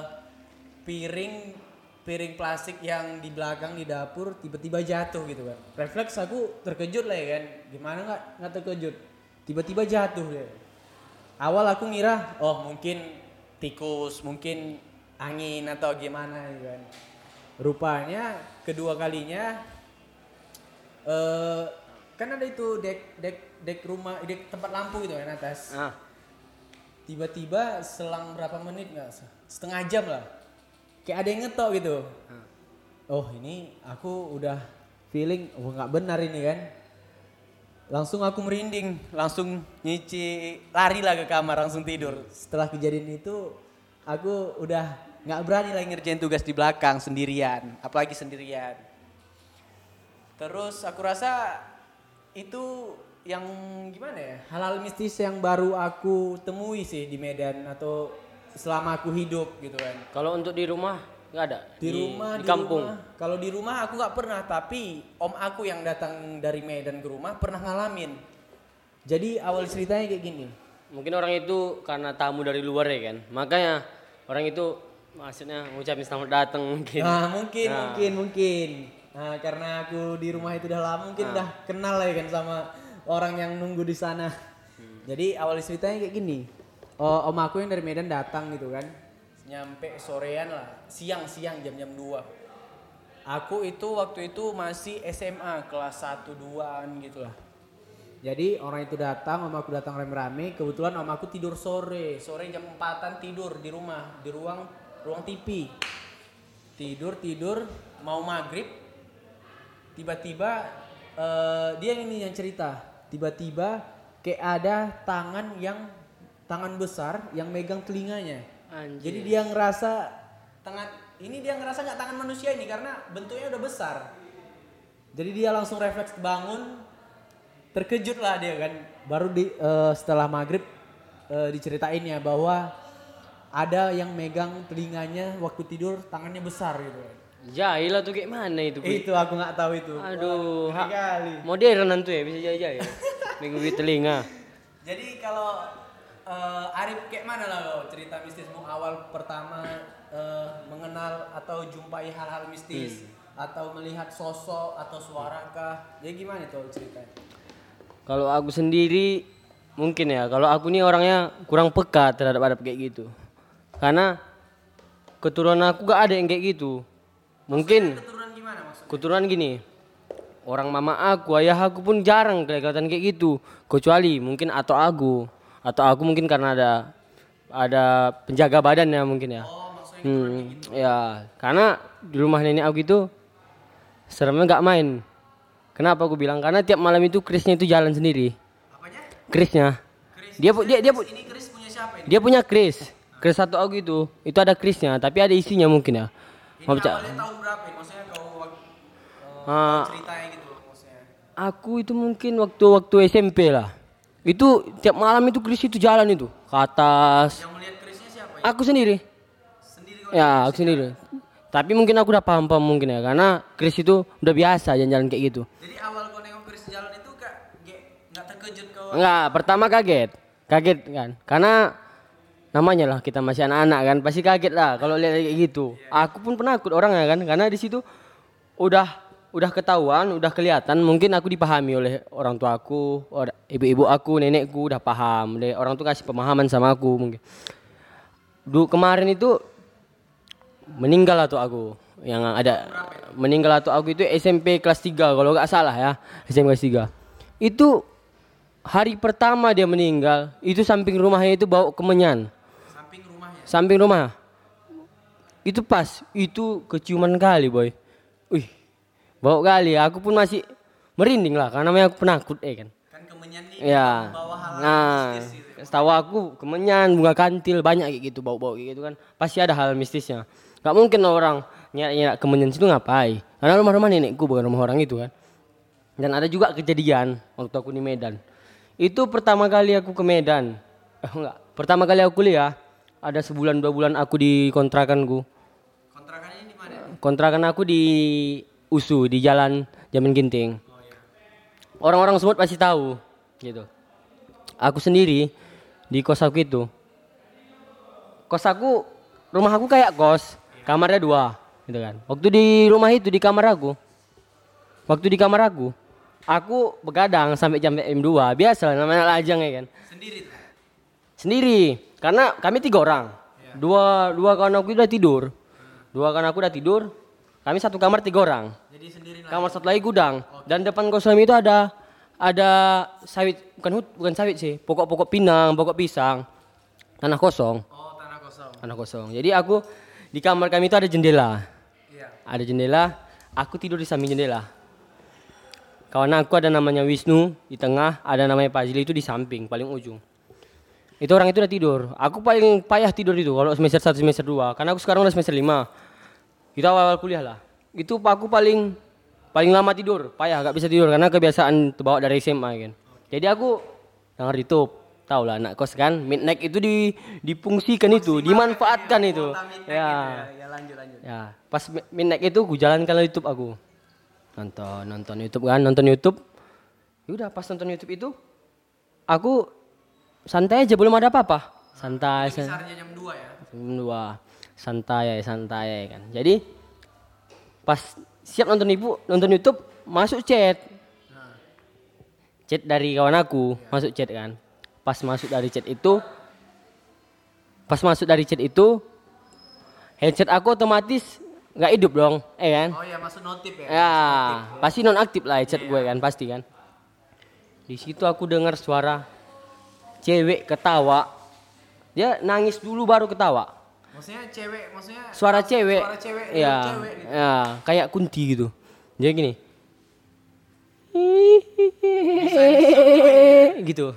piring 0.81 1.53
piring 2.01 2.33
plastik 2.33 2.81
yang 2.81 3.21
di 3.21 3.29
belakang 3.29 3.77
di 3.77 3.85
dapur 3.85 4.33
tiba-tiba 4.41 4.81
jatuh 4.81 5.21
gitu 5.29 5.45
kan. 5.45 5.59
Refleks 5.77 6.17
aku 6.17 6.65
terkejut 6.65 7.05
lah 7.05 7.17
ya 7.17 7.27
kan. 7.37 7.43
Gimana 7.69 7.99
nggak 8.01 8.21
nggak 8.41 8.51
terkejut? 8.57 8.95
Tiba-tiba 9.45 9.85
jatuh 9.85 10.25
deh. 10.25 10.49
Awal 11.37 11.65
aku 11.77 11.85
ngira 11.89 12.41
oh 12.41 12.65
mungkin 12.65 13.21
tikus, 13.61 14.25
mungkin 14.25 14.81
angin 15.21 15.69
atau 15.69 15.93
gimana 15.93 16.49
gitu 16.57 16.65
kan. 16.65 16.81
Rupanya 17.61 18.41
kedua 18.65 18.97
kalinya 18.97 19.61
eh 21.05 21.63
kan 22.17 22.37
ada 22.37 22.45
itu 22.45 22.81
dek 22.81 23.21
dek 23.21 23.37
dek 23.61 23.79
rumah 23.85 24.17
dek 24.25 24.49
tempat 24.49 24.69
lampu 24.73 25.05
gitu 25.05 25.13
kan 25.13 25.29
atas. 25.37 25.77
Ah, 25.77 25.93
tiba-tiba 27.05 27.85
selang 27.85 28.33
berapa 28.33 28.57
menit 28.65 28.89
nggak 28.89 29.09
setengah 29.45 29.81
jam 29.85 30.05
lah. 30.09 30.25
Kayak 31.05 31.17
ada 31.21 31.29
yang 31.29 31.41
ngetok 31.45 31.69
gitu. 31.77 31.95
Oh 33.09 33.25
ini 33.37 33.77
aku 33.85 34.37
udah 34.37 34.57
feeling 35.13 35.49
oh 35.57 35.69
nggak 35.69 35.91
benar 35.93 36.17
ini 36.17 36.41
kan. 36.41 36.59
Langsung 37.91 38.23
aku 38.23 38.39
merinding 38.39 38.95
langsung 39.11 39.67
nyuci 39.83 40.23
lari 40.71 41.03
lah 41.03 41.13
ke 41.13 41.25
kamar 41.27 41.67
langsung 41.67 41.83
tidur. 41.83 42.23
Setelah 42.31 42.71
kejadian 42.71 43.19
itu 43.19 43.51
aku 44.07 44.57
udah 44.63 44.95
nggak 45.21 45.41
berani 45.45 45.71
lagi 45.77 45.87
ngerjain 45.89 46.19
tugas 46.21 46.41
di 46.41 46.53
belakang 46.53 46.97
sendirian. 46.97 47.77
Apalagi 47.85 48.17
sendirian. 48.17 48.73
Terus 50.41 50.81
aku 50.81 51.05
rasa 51.05 51.61
itu 52.33 52.97
yang 53.21 53.45
gimana 53.93 54.17
ya? 54.17 54.37
Hal-hal 54.49 54.81
mistis 54.81 55.13
yang 55.21 55.37
baru 55.37 55.77
aku 55.77 56.41
temui 56.41 56.81
sih 56.81 57.05
di 57.05 57.21
Medan 57.21 57.69
atau 57.69 58.09
selama 58.57 58.97
aku 58.97 59.13
hidup 59.13 59.61
gitu 59.61 59.77
kan. 59.77 59.93
Kalau 60.09 60.33
untuk 60.33 60.57
di 60.57 60.65
rumah 60.65 60.97
nggak 61.31 61.45
ada. 61.47 61.59
di, 61.79 61.89
rumah 61.95 62.35
di 62.35 62.43
kampung. 62.43 62.83
kalau 63.15 63.39
di 63.39 63.47
rumah 63.47 63.87
aku 63.87 63.95
nggak 63.95 64.15
pernah 64.19 64.43
tapi 64.43 64.99
om 65.15 65.31
aku 65.31 65.63
yang 65.63 65.79
datang 65.79 66.43
dari 66.43 66.59
Medan 66.59 66.99
ke 66.99 67.07
rumah 67.07 67.39
pernah 67.39 67.61
ngalamin. 67.61 68.11
Jadi 69.07 69.39
awal 69.39 69.69
ceritanya 69.69 70.11
kayak 70.11 70.23
gini. 70.25 70.45
Mungkin 70.91 71.13
orang 71.15 71.31
itu 71.39 71.79
karena 71.87 72.11
tamu 72.17 72.43
dari 72.43 72.59
luar 72.59 72.89
ya 72.91 73.13
kan. 73.13 73.17
Makanya 73.31 73.73
orang 74.27 74.43
itu 74.51 74.90
maksudnya 75.15 75.67
ngucapin 75.75 76.05
selamat 76.05 76.29
datang 76.29 76.61
mungkin. 76.63 77.01
nah 77.03 77.27
mungkin 77.31 77.67
Nah. 77.67 77.79
mungkin 77.91 78.11
mungkin. 78.15 78.69
Nah 79.11 79.33
karena 79.43 79.83
aku 79.85 80.15
di 80.17 80.29
rumah 80.31 80.55
itu 80.55 80.71
udah 80.71 80.81
lama 80.81 81.03
mungkin 81.11 81.27
udah 81.35 81.47
kenal 81.67 81.99
lah 81.99 82.07
ya 82.07 82.15
kan 82.23 82.27
sama 82.31 82.57
orang 83.05 83.33
yang 83.35 83.51
nunggu 83.59 83.83
di 83.83 83.95
sana. 83.95 84.31
Jadi 85.07 85.35
awal 85.35 85.59
ceritanya 85.59 86.07
kayak 86.07 86.13
gini. 86.15 86.39
Oh, 87.01 87.33
om 87.33 87.37
aku 87.41 87.59
yang 87.59 87.73
dari 87.73 87.81
Medan 87.81 88.05
datang 88.05 88.53
gitu 88.53 88.69
kan. 88.69 88.85
Nyampe 89.49 89.97
sorean 89.97 90.53
lah 90.53 90.85
siang 90.87 91.27
siang 91.27 91.59
jam 91.59 91.73
jam 91.75 91.91
2 91.97 92.41
aku 93.25 93.61
itu 93.61 93.87
waktu 93.97 94.33
itu 94.33 94.53
masih 94.53 95.01
SMA 95.13 95.69
kelas 95.69 96.01
1 96.01 96.33
2an 96.33 96.87
gitu 97.05 97.21
lah. 97.21 97.33
Jadi 98.21 98.61
orang 98.61 98.85
itu 98.85 98.93
datang, 98.93 99.49
om 99.49 99.53
aku 99.57 99.73
datang 99.73 99.97
rame-rame. 99.97 100.53
Kebetulan 100.53 100.93
om 100.93 101.09
aku 101.09 101.25
tidur 101.25 101.57
sore, 101.57 102.21
sore 102.21 102.53
jam 102.53 102.61
4-an 102.77 103.17
tidur 103.17 103.57
di 103.57 103.73
rumah, 103.73 104.21
di 104.21 104.29
ruang 104.29 104.61
ruang 105.05 105.21
TV. 105.25 105.69
Tidur 106.77 107.13
tidur, 107.21 107.69
mau 108.01 108.25
maghrib, 108.25 108.65
tiba-tiba 109.93 110.65
eh, 111.13 111.71
dia 111.77 111.93
ini 111.97 112.25
yang 112.25 112.33
cerita. 112.33 112.81
Tiba-tiba 113.11 113.83
kayak 114.23 114.41
ada 114.41 114.75
tangan 115.03 115.57
yang 115.61 115.89
tangan 116.47 116.73
besar 116.79 117.29
yang 117.37 117.51
megang 117.51 117.83
telinganya. 117.85 118.41
Anjir. 118.71 119.11
Jadi 119.11 119.19
dia 119.27 119.41
ngerasa 119.45 119.91
tangan 120.63 120.87
ini 121.21 121.37
dia 121.43 121.53
ngerasa 121.59 121.85
nggak 121.85 121.99
tangan 121.99 122.17
manusia 122.17 122.49
ini 122.55 122.65
karena 122.65 122.97
bentuknya 123.11 123.51
udah 123.51 123.61
besar. 123.61 123.97
Jadi 125.11 125.31
dia 125.35 125.51
langsung 125.51 125.75
refleks 125.75 126.15
bangun, 126.23 126.79
terkejut 127.75 128.17
lah 128.23 128.39
dia 128.39 128.55
kan. 128.57 128.73
Baru 129.05 129.27
di 129.29 129.51
eh, 129.51 129.93
setelah 129.93 130.25
maghrib 130.25 130.63
eh, 131.27 131.49
diceritain 131.51 132.01
ya 132.01 132.17
bahwa 132.17 132.80
ada 133.51 133.91
yang 133.91 134.07
megang 134.15 134.63
telinganya 134.71 135.35
waktu 135.43 135.67
tidur 135.67 135.99
tangannya 136.07 136.39
besar 136.39 136.79
gitu. 136.79 136.99
kan. 137.03 137.15
Jahil 137.51 137.93
tuh 138.05 138.13
kayak 138.15 138.29
mana 138.31 138.61
itu? 138.63 138.79
Pi? 138.79 139.03
Itu 139.03 139.11
aku 139.11 139.35
nggak 139.35 139.53
tahu 139.59 139.71
itu. 139.75 139.95
Aduh, 139.99 140.71
Wah, 140.71 140.87
kali. 140.87 141.41
modern 141.43 141.99
tuh 142.05 142.13
ya 142.15 142.21
bisa 142.23 142.37
jahil 142.39 142.79
ya. 142.79 142.81
Minggu 143.43 143.57
di 143.59 143.71
telinga. 143.75 144.23
Jadi 144.87 145.19
kalau 145.19 145.67
eh, 146.23 146.79
Arif 146.79 147.11
kayak 147.11 147.25
mana 147.27 147.45
lah 147.49 147.59
lo 147.65 147.75
cerita 147.91 148.23
mistismu 148.23 148.63
awal 148.63 149.09
pertama 149.11 149.61
eh, 150.13 150.47
mengenal 150.71 151.27
atau 151.33 151.67
jumpai 151.67 152.13
hal-hal 152.13 152.47
mistis 152.47 153.03
atau 153.35 153.73
melihat 153.73 154.07
sosok 154.13 154.77
atau 154.77 155.01
suara 155.01 155.49
kah? 155.51 155.97
Jadi 155.99 156.13
gimana 156.23 156.45
tuh 156.47 156.69
ceritanya? 156.71 157.09
Kalau 158.05 158.29
aku 158.29 158.53
sendiri 158.53 159.25
mungkin 159.75 160.13
ya, 160.13 160.29
kalau 160.29 160.45
aku 160.45 160.69
nih 160.69 160.85
orangnya 160.85 161.33
kurang 161.49 161.73
peka 161.73 162.13
terhadap 162.13 162.41
ada 162.41 162.55
kayak 162.57 162.91
gitu. 162.91 163.05
Karena 163.81 164.21
keturunan 165.17 165.73
aku 165.73 165.89
gak 165.89 166.01
ada 166.05 166.13
yang 166.13 166.29
kayak 166.29 166.53
gitu. 166.53 166.85
Mungkin 167.49 167.97
Keturunan 167.97 168.29
gimana 168.37 168.59
maksudnya? 168.69 168.87
keturunan 168.87 169.23
gini. 169.25 169.51
Orang 170.45 170.73
mama 170.73 170.97
aku, 170.97 171.37
ayah 171.37 171.57
aku 171.57 171.85
pun 171.85 172.01
jarang 172.01 172.45
kelihatan 172.45 172.89
kayak 172.89 173.13
gitu. 173.17 173.37
Kecuali 173.65 174.17
mungkin 174.21 174.49
atau 174.53 174.73
aku, 174.73 175.25
atau 175.61 175.83
aku 175.85 176.01
mungkin 176.01 176.25
karena 176.25 176.53
ada 176.57 176.71
ada 177.51 177.83
penjaga 178.25 178.57
badan 178.57 178.89
ya 178.89 179.01
mungkin 179.05 179.41
ya. 179.41 179.43
Oh 179.45 179.73
maksudnya 179.77 180.01
Hmm, 180.01 180.57
ya, 180.73 181.29
karena 181.37 181.77
di 182.01 182.17
rumah 182.17 182.41
nenek 182.41 182.65
aku 182.65 182.77
itu 182.81 182.97
seremnya 184.09 184.49
nggak 184.49 184.65
main. 184.65 184.87
Kenapa 185.77 186.09
aku 186.09 186.17
bilang? 186.17 186.41
Karena 186.41 186.65
tiap 186.65 186.81
malam 186.81 187.01
itu 187.05 187.21
Krisnya 187.21 187.53
itu 187.53 187.69
jalan 187.69 187.93
sendiri. 187.93 188.33
apanya? 188.73 189.01
Krisnya. 189.29 189.67
Chris. 190.17 190.35
Dia 190.41 190.51
dia 190.65 190.79
dia 190.81 190.93
Chris 190.93 191.45
punya 191.53 191.69
siapa 191.69 191.93
ini? 192.01 192.05
dia 192.09 192.19
punya 192.19 192.41
Kris. 192.41 192.77
Kris 193.21 193.37
satu 193.37 193.55
aku 193.55 193.77
itu, 193.77 194.09
itu 194.25 194.33
ada 194.35 194.57
Krisnya, 194.57 194.97
tapi 194.97 195.21
ada 195.21 195.31
isinya 195.31 195.69
mungkin 195.69 195.93
ya. 195.93 196.05
Mau 196.65 196.73
awalnya 196.73 197.13
tahun 197.13 197.35
berapa 197.37 197.63
ini? 197.63 197.77
Maksudnya 197.77 198.03
kau 198.09 198.41
eh, 198.43 199.49
Ah. 199.49 199.85
ceritanya 199.85 200.25
gitu 200.33 200.49
maksudnya. 200.59 200.99
Aku 201.37 201.71
itu 201.77 201.93
mungkin 201.93 202.33
waktu-waktu 202.37 202.95
SMP 203.05 203.49
lah. 203.49 203.69
Itu 204.21 204.65
tiap 204.81 204.97
malam 204.97 205.25
itu 205.25 205.37
Kris 205.37 205.61
itu 205.61 205.77
jalan 205.77 206.05
itu 206.09 206.25
ke 206.25 206.55
atas. 206.55 207.41
Yang 207.41 207.51
melihat 207.53 207.75
Chrisnya 207.81 208.09
siapa? 208.11 208.33
Ya? 208.37 208.43
Aku 208.49 208.61
sendiri. 208.61 208.95
Sendiri. 209.61 210.01
Ya, 210.11 210.29
aku 210.45 210.55
sendiri. 210.57 210.87
Tapi 211.49 211.71
mungkin 211.73 211.97
aku 211.97 212.09
udah 212.09 212.23
paham-paham 212.23 212.63
mungkin 212.63 212.89
ya, 212.89 213.01
karena 213.01 213.41
Kris 213.53 213.75
itu 213.75 214.01
udah 214.17 214.33
biasa 214.33 214.73
jalan-jalan 214.73 215.09
kayak 215.09 215.23
gitu. 215.29 215.41
Jadi 215.57 215.75
awal 215.77 216.09
kau 216.09 216.21
nengok 216.21 216.41
Chris 216.45 216.63
jalan 216.69 216.89
itu 216.89 217.11
ge- 217.17 217.37
nggak 218.13 218.25
terkejut 218.29 218.67
kau? 218.71 218.87
Enggak, 218.93 219.23
pertama 219.29 219.65
kaget. 219.67 220.09
Kaget 220.45 220.77
kan. 220.89 221.09
Karena 221.23 221.53
namanya 222.51 222.85
lah 222.87 222.99
kita 222.99 223.23
masih 223.23 223.47
anak-anak 223.47 223.79
kan, 223.83 223.97
pasti 224.03 224.21
kaget 224.23 224.53
lah 224.53 224.75
kalau 224.75 224.99
lihat 224.99 225.15
kayak 225.15 225.35
gitu. 225.49 225.75
Aku 225.87 226.19
pun 226.19 226.35
penakut 226.35 226.71
orang 226.75 226.91
ya 226.95 227.07
kan, 227.07 227.19
karena 227.23 227.47
di 227.47 227.57
situ 227.59 227.79
udah 228.59 228.87
udah 229.31 229.47
ketahuan, 229.47 230.11
udah 230.11 230.31
kelihatan, 230.35 230.83
mungkin 230.83 231.15
aku 231.15 231.31
dipahami 231.31 231.71
oleh 231.79 231.93
orang 232.11 232.35
tua 232.35 232.59
aku, 232.59 233.07
ibu-ibu 233.47 233.87
aku, 233.87 234.19
nenekku 234.19 234.67
udah 234.67 234.83
paham. 234.83 235.39
Deh, 235.39 235.55
orang 235.55 235.79
tuh 235.79 235.87
kasih 235.87 236.03
pemahaman 236.03 236.51
sama 236.51 236.75
aku 236.75 236.91
mungkin. 236.99 237.19
Dulu 238.43 238.67
kemarin 238.67 239.07
itu 239.07 239.39
meninggal 240.67 241.27
atau 241.27 241.39
aku 241.39 241.63
yang 242.01 242.23
ada 242.23 242.67
meninggal 243.13 243.61
atau 243.61 243.71
aku 243.75 243.93
itu 243.93 244.03
SMP 244.07 244.57
kelas 244.57 244.81
3 244.81 244.97
kalau 244.97 245.31
nggak 245.35 245.49
salah 245.49 245.75
ya 245.75 245.91
SMP 246.25 246.53
kelas 246.53 246.89
3 246.89 247.43
itu 247.43 247.85
hari 248.65 248.97
pertama 248.97 249.53
dia 249.53 249.69
meninggal 249.69 250.33
itu 250.41 250.65
samping 250.65 250.97
rumahnya 250.97 251.37
itu 251.37 251.45
bau 251.45 251.69
kemenyan 251.69 252.29
Samping 253.51 253.83
rumah? 253.83 254.15
Itu 255.43 255.59
pas. 255.59 256.07
Itu 256.15 256.63
keciuman 256.71 257.19
kali 257.19 257.51
boy. 257.51 257.75
Wih 258.31 258.47
bau 259.19 259.43
kali. 259.43 259.75
Aku 259.75 259.99
pun 259.99 260.15
masih 260.15 260.47
merinding 260.95 261.35
lah 261.35 261.51
karena 261.51 261.67
namanya 261.67 261.91
aku 261.91 261.99
penakut 261.99 262.39
eh 262.39 262.63
kan? 262.63 262.67
Kan 262.87 263.03
kemenyan 263.11 263.43
nih 263.51 263.75
ya. 263.75 264.07
hal 264.07 264.55
nah 264.63 265.19
mistis 265.19 265.35
gitu. 265.35 265.67
setahu 265.67 265.87
aku 265.91 266.17
kemenyan 266.39 266.95
bunga 266.95 267.11
kantil 267.11 267.59
banyak 267.59 267.91
kayak 267.91 268.01
gitu 268.07 268.23
bau-bau 268.23 268.55
kayak 268.55 268.71
gitu 268.71 268.81
kan. 268.87 268.93
Pasti 269.19 269.43
ada 269.43 269.51
hal 269.51 269.75
mistisnya. 269.75 270.23
Nggak 270.63 270.75
mungkin 270.77 270.99
orang 271.03 271.43
nyerap 271.75 272.23
kemenyan 272.23 272.55
situ 272.55 272.63
ngapain. 272.63 273.19
Karena 273.43 273.59
rumah-rumah 273.59 273.91
nenekku 273.91 274.31
bukan 274.31 274.47
rumah 274.47 274.63
orang 274.63 274.79
itu 274.79 274.95
kan. 274.95 275.11
Dan 275.99 276.15
ada 276.15 276.31
juga 276.31 276.55
kejadian 276.55 277.19
waktu 277.35 277.55
aku 277.59 277.75
di 277.75 277.83
Medan. 277.83 278.15
Itu 278.79 279.11
pertama 279.11 279.51
kali 279.51 279.75
aku 279.75 279.91
ke 279.91 280.03
Medan. 280.07 280.55
Eh, 281.03 281.11
enggak. 281.11 281.35
Pertama 281.51 281.83
kali 281.83 281.99
aku 281.99 282.23
kuliah 282.23 282.55
ada 283.01 283.19
sebulan 283.19 283.59
dua 283.59 283.71
bulan 283.73 283.93
aku 283.97 284.15
di 284.15 284.31
kontrakanku 284.53 285.25
Kontrakannya 285.91 286.43
di 286.45 286.55
mana? 286.55 286.75
kontrakan 287.01 287.43
aku 287.49 287.61
di 287.65 287.81
USU 288.69 289.09
di 289.09 289.19
jalan 289.19 289.65
Jamin 289.89 290.13
Ginting 290.13 290.49
Oh 290.63 290.79
iya. 290.79 290.95
orang-orang 291.81 292.21
semut 292.21 292.37
pasti 292.37 292.55
tahu 292.55 292.95
gitu 293.41 293.65
aku 294.55 294.77
sendiri 294.77 295.33
di 295.89 295.99
kos 295.99 296.21
aku 296.21 296.37
itu 296.39 296.61
kos 298.29 298.45
aku 298.45 298.85
rumah 299.33 299.51
aku 299.51 299.65
kayak 299.65 299.91
kos 299.91 300.37
kamarnya 300.63 301.01
dua 301.01 301.23
gitu 301.67 301.79
kan. 301.79 301.95
Waktu 302.09 302.27
di 302.31 302.45
rumah 302.67 302.89
itu 302.91 303.07
di 303.07 303.19
kamar 303.21 303.55
aku. 303.55 303.71
Waktu 304.89 305.07
di 305.13 305.17
kamar 305.17 305.47
aku, 305.47 305.71
aku 306.27 306.75
begadang 306.83 307.37
sampai 307.39 307.63
jam 307.63 307.71
M2. 307.77 308.07
Biasa 308.35 308.75
namanya 308.75 309.07
lajang 309.07 309.39
ya 309.39 309.61
kan. 309.61 309.65
Sendiri. 309.87 310.27
Sendiri. 311.21 311.77
Karena 312.01 312.33
kami 312.33 312.57
tiga 312.57 312.81
orang. 312.81 313.13
Dua 313.53 314.09
dua 314.17 314.33
kawan 314.33 314.57
aku 314.57 314.73
udah 314.73 314.89
tidur. 314.89 315.29
Dua 315.93 316.09
kawan 316.09 316.33
aku 316.33 316.41
udah 316.41 316.49
tidur. 316.49 316.89
Kami 317.45 317.61
satu 317.61 317.77
kamar 317.77 318.01
tiga 318.01 318.25
orang. 318.25 318.57
Jadi 318.73 318.87
sendiri. 318.89 319.17
Kamar 319.29 319.53
satu 319.53 319.69
lagi 319.69 319.85
gudang. 319.85 320.25
Dan 320.49 320.65
depan 320.65 320.89
kos 320.89 321.05
kami 321.05 321.29
itu 321.29 321.33
ada 321.33 321.69
ada 322.17 322.49
sawit 323.05 323.37
bukan 323.57 323.71
hut, 323.81 323.87
bukan 324.01 324.13
sawit 324.17 324.41
sih. 324.41 324.57
Pokok-pokok 324.57 325.13
pinang, 325.13 325.53
pokok 325.53 325.77
pisang. 325.77 326.25
Tanah 326.97 327.17
kosong. 327.21 327.61
Oh, 327.69 327.97
tanah 328.01 328.17
kosong. 328.21 328.51
Tanah 328.57 328.75
kosong. 328.77 329.07
Jadi 329.13 329.29
aku 329.29 329.61
di 330.09 330.21
kamar 330.21 330.49
kami 330.49 330.69
itu 330.69 330.77
ada 330.77 330.89
jendela. 330.89 331.45
Iya. 331.89 332.13
Ada 332.25 332.43
jendela, 332.45 332.97
aku 333.37 333.61
tidur 333.61 333.77
di 333.77 333.85
samping 333.85 334.13
jendela. 334.13 334.45
Kawan 335.89 336.13
aku 336.17 336.33
ada 336.37 336.49
namanya 336.49 336.85
Wisnu 336.85 337.33
di 337.45 337.57
tengah, 337.57 338.05
ada 338.05 338.23
namanya 338.29 338.53
Fazli 338.53 338.85
itu 338.85 338.93
di 338.93 339.01
samping 339.01 339.49
paling 339.49 339.65
ujung. 339.69 340.01
Itu 341.01 341.17
orang 341.17 341.33
itu 341.33 341.41
udah 341.41 341.49
tidur. 341.49 341.79
Aku 341.97 342.21
paling 342.21 342.61
payah 342.61 342.93
tidur 342.93 343.17
itu 343.17 343.33
kalau 343.33 343.49
semester 343.57 343.81
1 343.81 343.97
semester 343.97 344.21
2 344.21 344.53
karena 344.53 344.69
aku 344.77 344.81
sekarang 344.85 345.01
udah 345.01 345.09
semester 345.09 345.33
5. 345.33 345.41
Itu 346.53 346.65
awal-awal 346.69 347.01
kuliah 347.01 347.25
lah. 347.25 347.37
Itu 347.73 347.97
aku 347.97 348.29
paling 348.29 348.77
paling 349.33 349.49
lama 349.49 349.71
tidur, 349.73 350.13
payah 350.13 350.45
gak 350.45 350.53
bisa 350.53 350.69
tidur 350.69 350.91
karena 350.93 351.09
kebiasaan 351.09 351.73
terbawa 351.73 351.97
dari 352.03 352.21
SMA 352.21 352.49
kan. 352.69 352.71
Jadi 353.09 353.25
aku 353.25 353.63
denger 354.13 354.35
YouTube, 354.45 354.71
tahu 355.09 355.23
lah 355.25 355.41
anak 355.41 355.57
kos 355.57 355.73
kan, 355.73 356.03
midnight 356.05 356.43
itu 356.43 356.61
di 356.61 356.93
difungsikan 357.25 357.89
itu, 357.97 358.21
dimanfaatkan 358.21 359.01
itu. 359.07 359.33
Ya. 359.65 360.27
Ya, 360.37 360.45
lanjut 360.51 360.75
lanjut. 360.77 360.99
Ya, 361.01 361.33
pas 361.49 361.63
mi- 361.71 361.87
midnight 361.89 362.21
itu 362.29 362.39
gue 362.43 362.57
jalankan 362.59 363.01
YouTube 363.01 363.25
aku. 363.25 363.47
Nonton, 364.35 364.83
nonton 364.85 365.15
YouTube 365.17 365.47
kan, 365.47 365.59
nonton 365.63 365.87
YouTube. 365.87 366.19
Yaudah 367.07 367.31
pas 367.31 367.47
nonton 367.49 367.67
YouTube 367.71 367.91
itu, 367.95 368.07
aku 369.07 369.47
santai 370.25 370.65
aja 370.65 370.75
belum 370.77 370.93
ada 370.97 371.09
apa-apa. 371.09 371.53
Santai, 371.73 372.29
san- 372.29 372.45
jam 372.45 372.89
2 372.93 373.09
ya. 373.09 373.29
jam 373.49 373.69
dua, 373.73 374.21
santai, 374.53 375.17
santai 375.25 375.89
kan. 375.89 376.01
Jadi 376.13 376.37
pas 377.65 377.81
siap 378.21 378.45
nonton 378.45 378.69
ibu, 378.69 379.01
nonton 379.09 379.33
YouTube, 379.33 379.57
masuk 379.85 380.21
chat. 380.21 380.61
Chat 382.45 382.61
dari 382.67 382.93
kawan 382.99 383.17
aku, 383.17 383.57
masuk 383.71 383.95
chat 383.95 384.11
kan. 384.11 384.37
Pas 384.85 384.97
masuk 385.01 385.31
dari 385.31 385.47
chat 385.49 385.65
itu, 385.65 386.03
pas 387.65 387.79
masuk 387.81 388.05
dari 388.05 388.27
chat 388.27 388.41
itu, 388.43 388.77
headset 389.97 390.27
aku 390.29 390.53
otomatis 390.53 391.17
nggak 391.55 391.71
hidup 391.79 391.91
dong, 391.95 392.15
eh 392.35 392.51
kan? 392.51 392.69
Oh 392.75 392.83
iya, 392.83 392.99
masuk 392.99 393.23
notif 393.23 393.55
ya. 393.55 393.67
Ya, 393.71 393.93
pasti 394.59 394.83
non 394.83 394.99
aktif 394.99 395.23
lah 395.25 395.41
headset 395.41 395.63
gue 395.63 395.79
kan, 395.79 395.97
pasti 396.03 396.27
kan. 396.27 396.41
Di 397.65 397.79
situ 397.79 398.03
aku 398.03 398.27
dengar 398.27 398.59
suara 398.59 399.07
cewek 400.01 400.49
ketawa. 400.49 401.07
Dia 401.93 402.19
nangis 402.23 402.57
dulu 402.57 402.83
baru 402.87 403.05
ketawa. 403.07 403.61
Maksudnya 403.91 404.23
cewek, 404.31 404.71
maksudnya 404.71 405.03
Suara 405.11 405.39
cewek. 405.43 405.83
Suara 405.83 405.99
cewek, 405.99 406.27
ya, 406.31 406.55
cewek 406.63 406.93
gitu. 406.95 407.11
ya, 407.11 407.31
kayak 407.67 407.87
kunti 407.91 408.21
gitu. 408.33 408.47
Dia 408.95 409.11
gini. 409.11 409.33
gitu. 413.69 413.87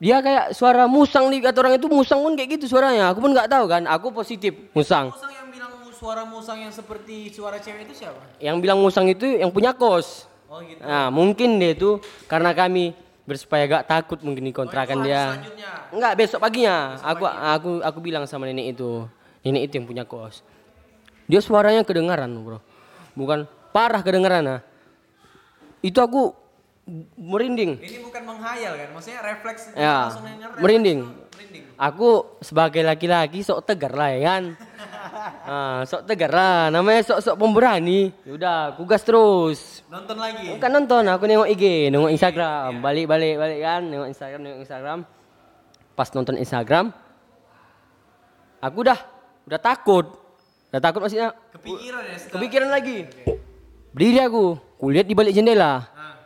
Dia 0.00 0.20
kayak 0.20 0.52
suara 0.52 0.84
musang 0.84 1.30
nih 1.32 1.40
kata 1.40 1.64
orang 1.64 1.74
itu 1.80 1.88
musang 1.88 2.20
pun 2.20 2.32
kayak 2.36 2.60
gitu 2.60 2.68
suaranya. 2.72 3.12
Aku 3.12 3.20
pun 3.24 3.32
nggak 3.32 3.48
tahu 3.48 3.64
kan. 3.68 3.84
Aku 3.88 4.12
positif 4.12 4.52
musang. 4.72 5.12
Musang 5.12 5.32
yang 5.32 5.48
bilang 5.52 5.72
suara 5.92 6.22
musang 6.26 6.58
yang 6.60 6.72
seperti 6.72 7.32
suara 7.32 7.56
cewek 7.60 7.88
itu 7.88 8.04
siapa? 8.04 8.20
Yang 8.40 8.56
bilang 8.60 8.78
musang 8.80 9.06
itu 9.08 9.24
yang 9.24 9.48
punya 9.52 9.72
kos. 9.72 10.28
Oh 10.48 10.60
gitu. 10.60 10.80
Nah, 10.84 11.08
mungkin 11.08 11.56
dia 11.56 11.72
itu 11.72 12.00
karena 12.28 12.52
kami 12.52 12.92
bersupaya 13.24 13.64
gak 13.64 13.88
takut 13.88 14.20
mungkin 14.20 14.52
kontrakan 14.52 15.00
Oh, 15.00 15.04
dia. 15.04 15.40
Enggak, 15.88 16.12
besok 16.16 16.40
paginya. 16.40 17.00
aku 17.00 17.24
aku 17.24 17.70
aku 17.80 17.98
bilang 18.04 18.28
sama 18.28 18.44
nenek 18.44 18.76
itu. 18.76 19.08
Nenek 19.44 19.68
itu 19.68 19.72
yang 19.80 19.86
punya 19.88 20.04
kos. 20.04 20.44
Dia 21.24 21.40
suaranya 21.40 21.84
kedengaran, 21.84 22.28
Bro. 22.44 22.60
Bukan 23.16 23.48
parah 23.72 24.04
kedengaran 24.04 24.44
nah. 24.44 24.60
Itu 25.80 26.00
aku 26.00 26.36
merinding. 27.16 27.80
Ini 27.80 28.04
bukan 28.04 28.22
menghayal 28.28 28.76
kan? 28.76 28.88
Maksudnya 28.92 29.20
refleks 29.24 29.72
Ya, 29.72 30.08
langsung 30.08 30.24
merinding. 30.60 31.00
Merinding. 31.08 31.64
Aku 31.80 32.38
sebagai 32.44 32.84
laki-laki 32.84 33.40
sok 33.40 33.64
tegar 33.64 33.96
lah 33.96 34.12
ya 34.12 34.20
kan. 34.36 34.42
Ah, 35.24 35.80
sok 35.88 36.04
tegar 36.04 36.30
lah. 36.30 36.68
Namanya 36.68 37.00
sok-sok 37.04 37.36
pemberani. 37.36 38.12
Yaudah, 38.24 38.72
aku 38.76 38.84
gas 38.84 39.00
terus. 39.00 39.80
Nonton 39.88 40.16
lagi. 40.16 40.52
Bukan 40.52 40.70
nonton, 40.70 41.04
aku 41.08 41.24
nengok 41.24 41.48
IG, 41.48 41.88
nengok 41.88 42.12
Instagram, 42.12 42.82
balik-balik 42.82 43.34
balik 43.36 43.58
kan, 43.60 43.82
nengok 43.84 44.08
Instagram, 44.10 44.40
nengok 44.42 44.60
Instagram. 44.60 44.98
Pas 45.94 46.08
nonton 46.10 46.34
Instagram, 46.36 46.90
aku 48.58 48.76
udah 48.82 48.98
udah 49.46 49.60
takut, 49.62 50.06
udah 50.72 50.80
takut 50.82 50.98
maksudnya 50.98 51.30
Kepikiran 51.54 52.02
ya 52.02 52.16
setelah. 52.18 52.32
kepikiran 52.34 52.68
lagi. 52.68 52.96
Berdiri 53.94 54.18
aku, 54.18 54.44
kulihat 54.76 55.06
di 55.06 55.14
balik 55.14 55.30
jendela, 55.30 55.86
Nah, 55.86 56.18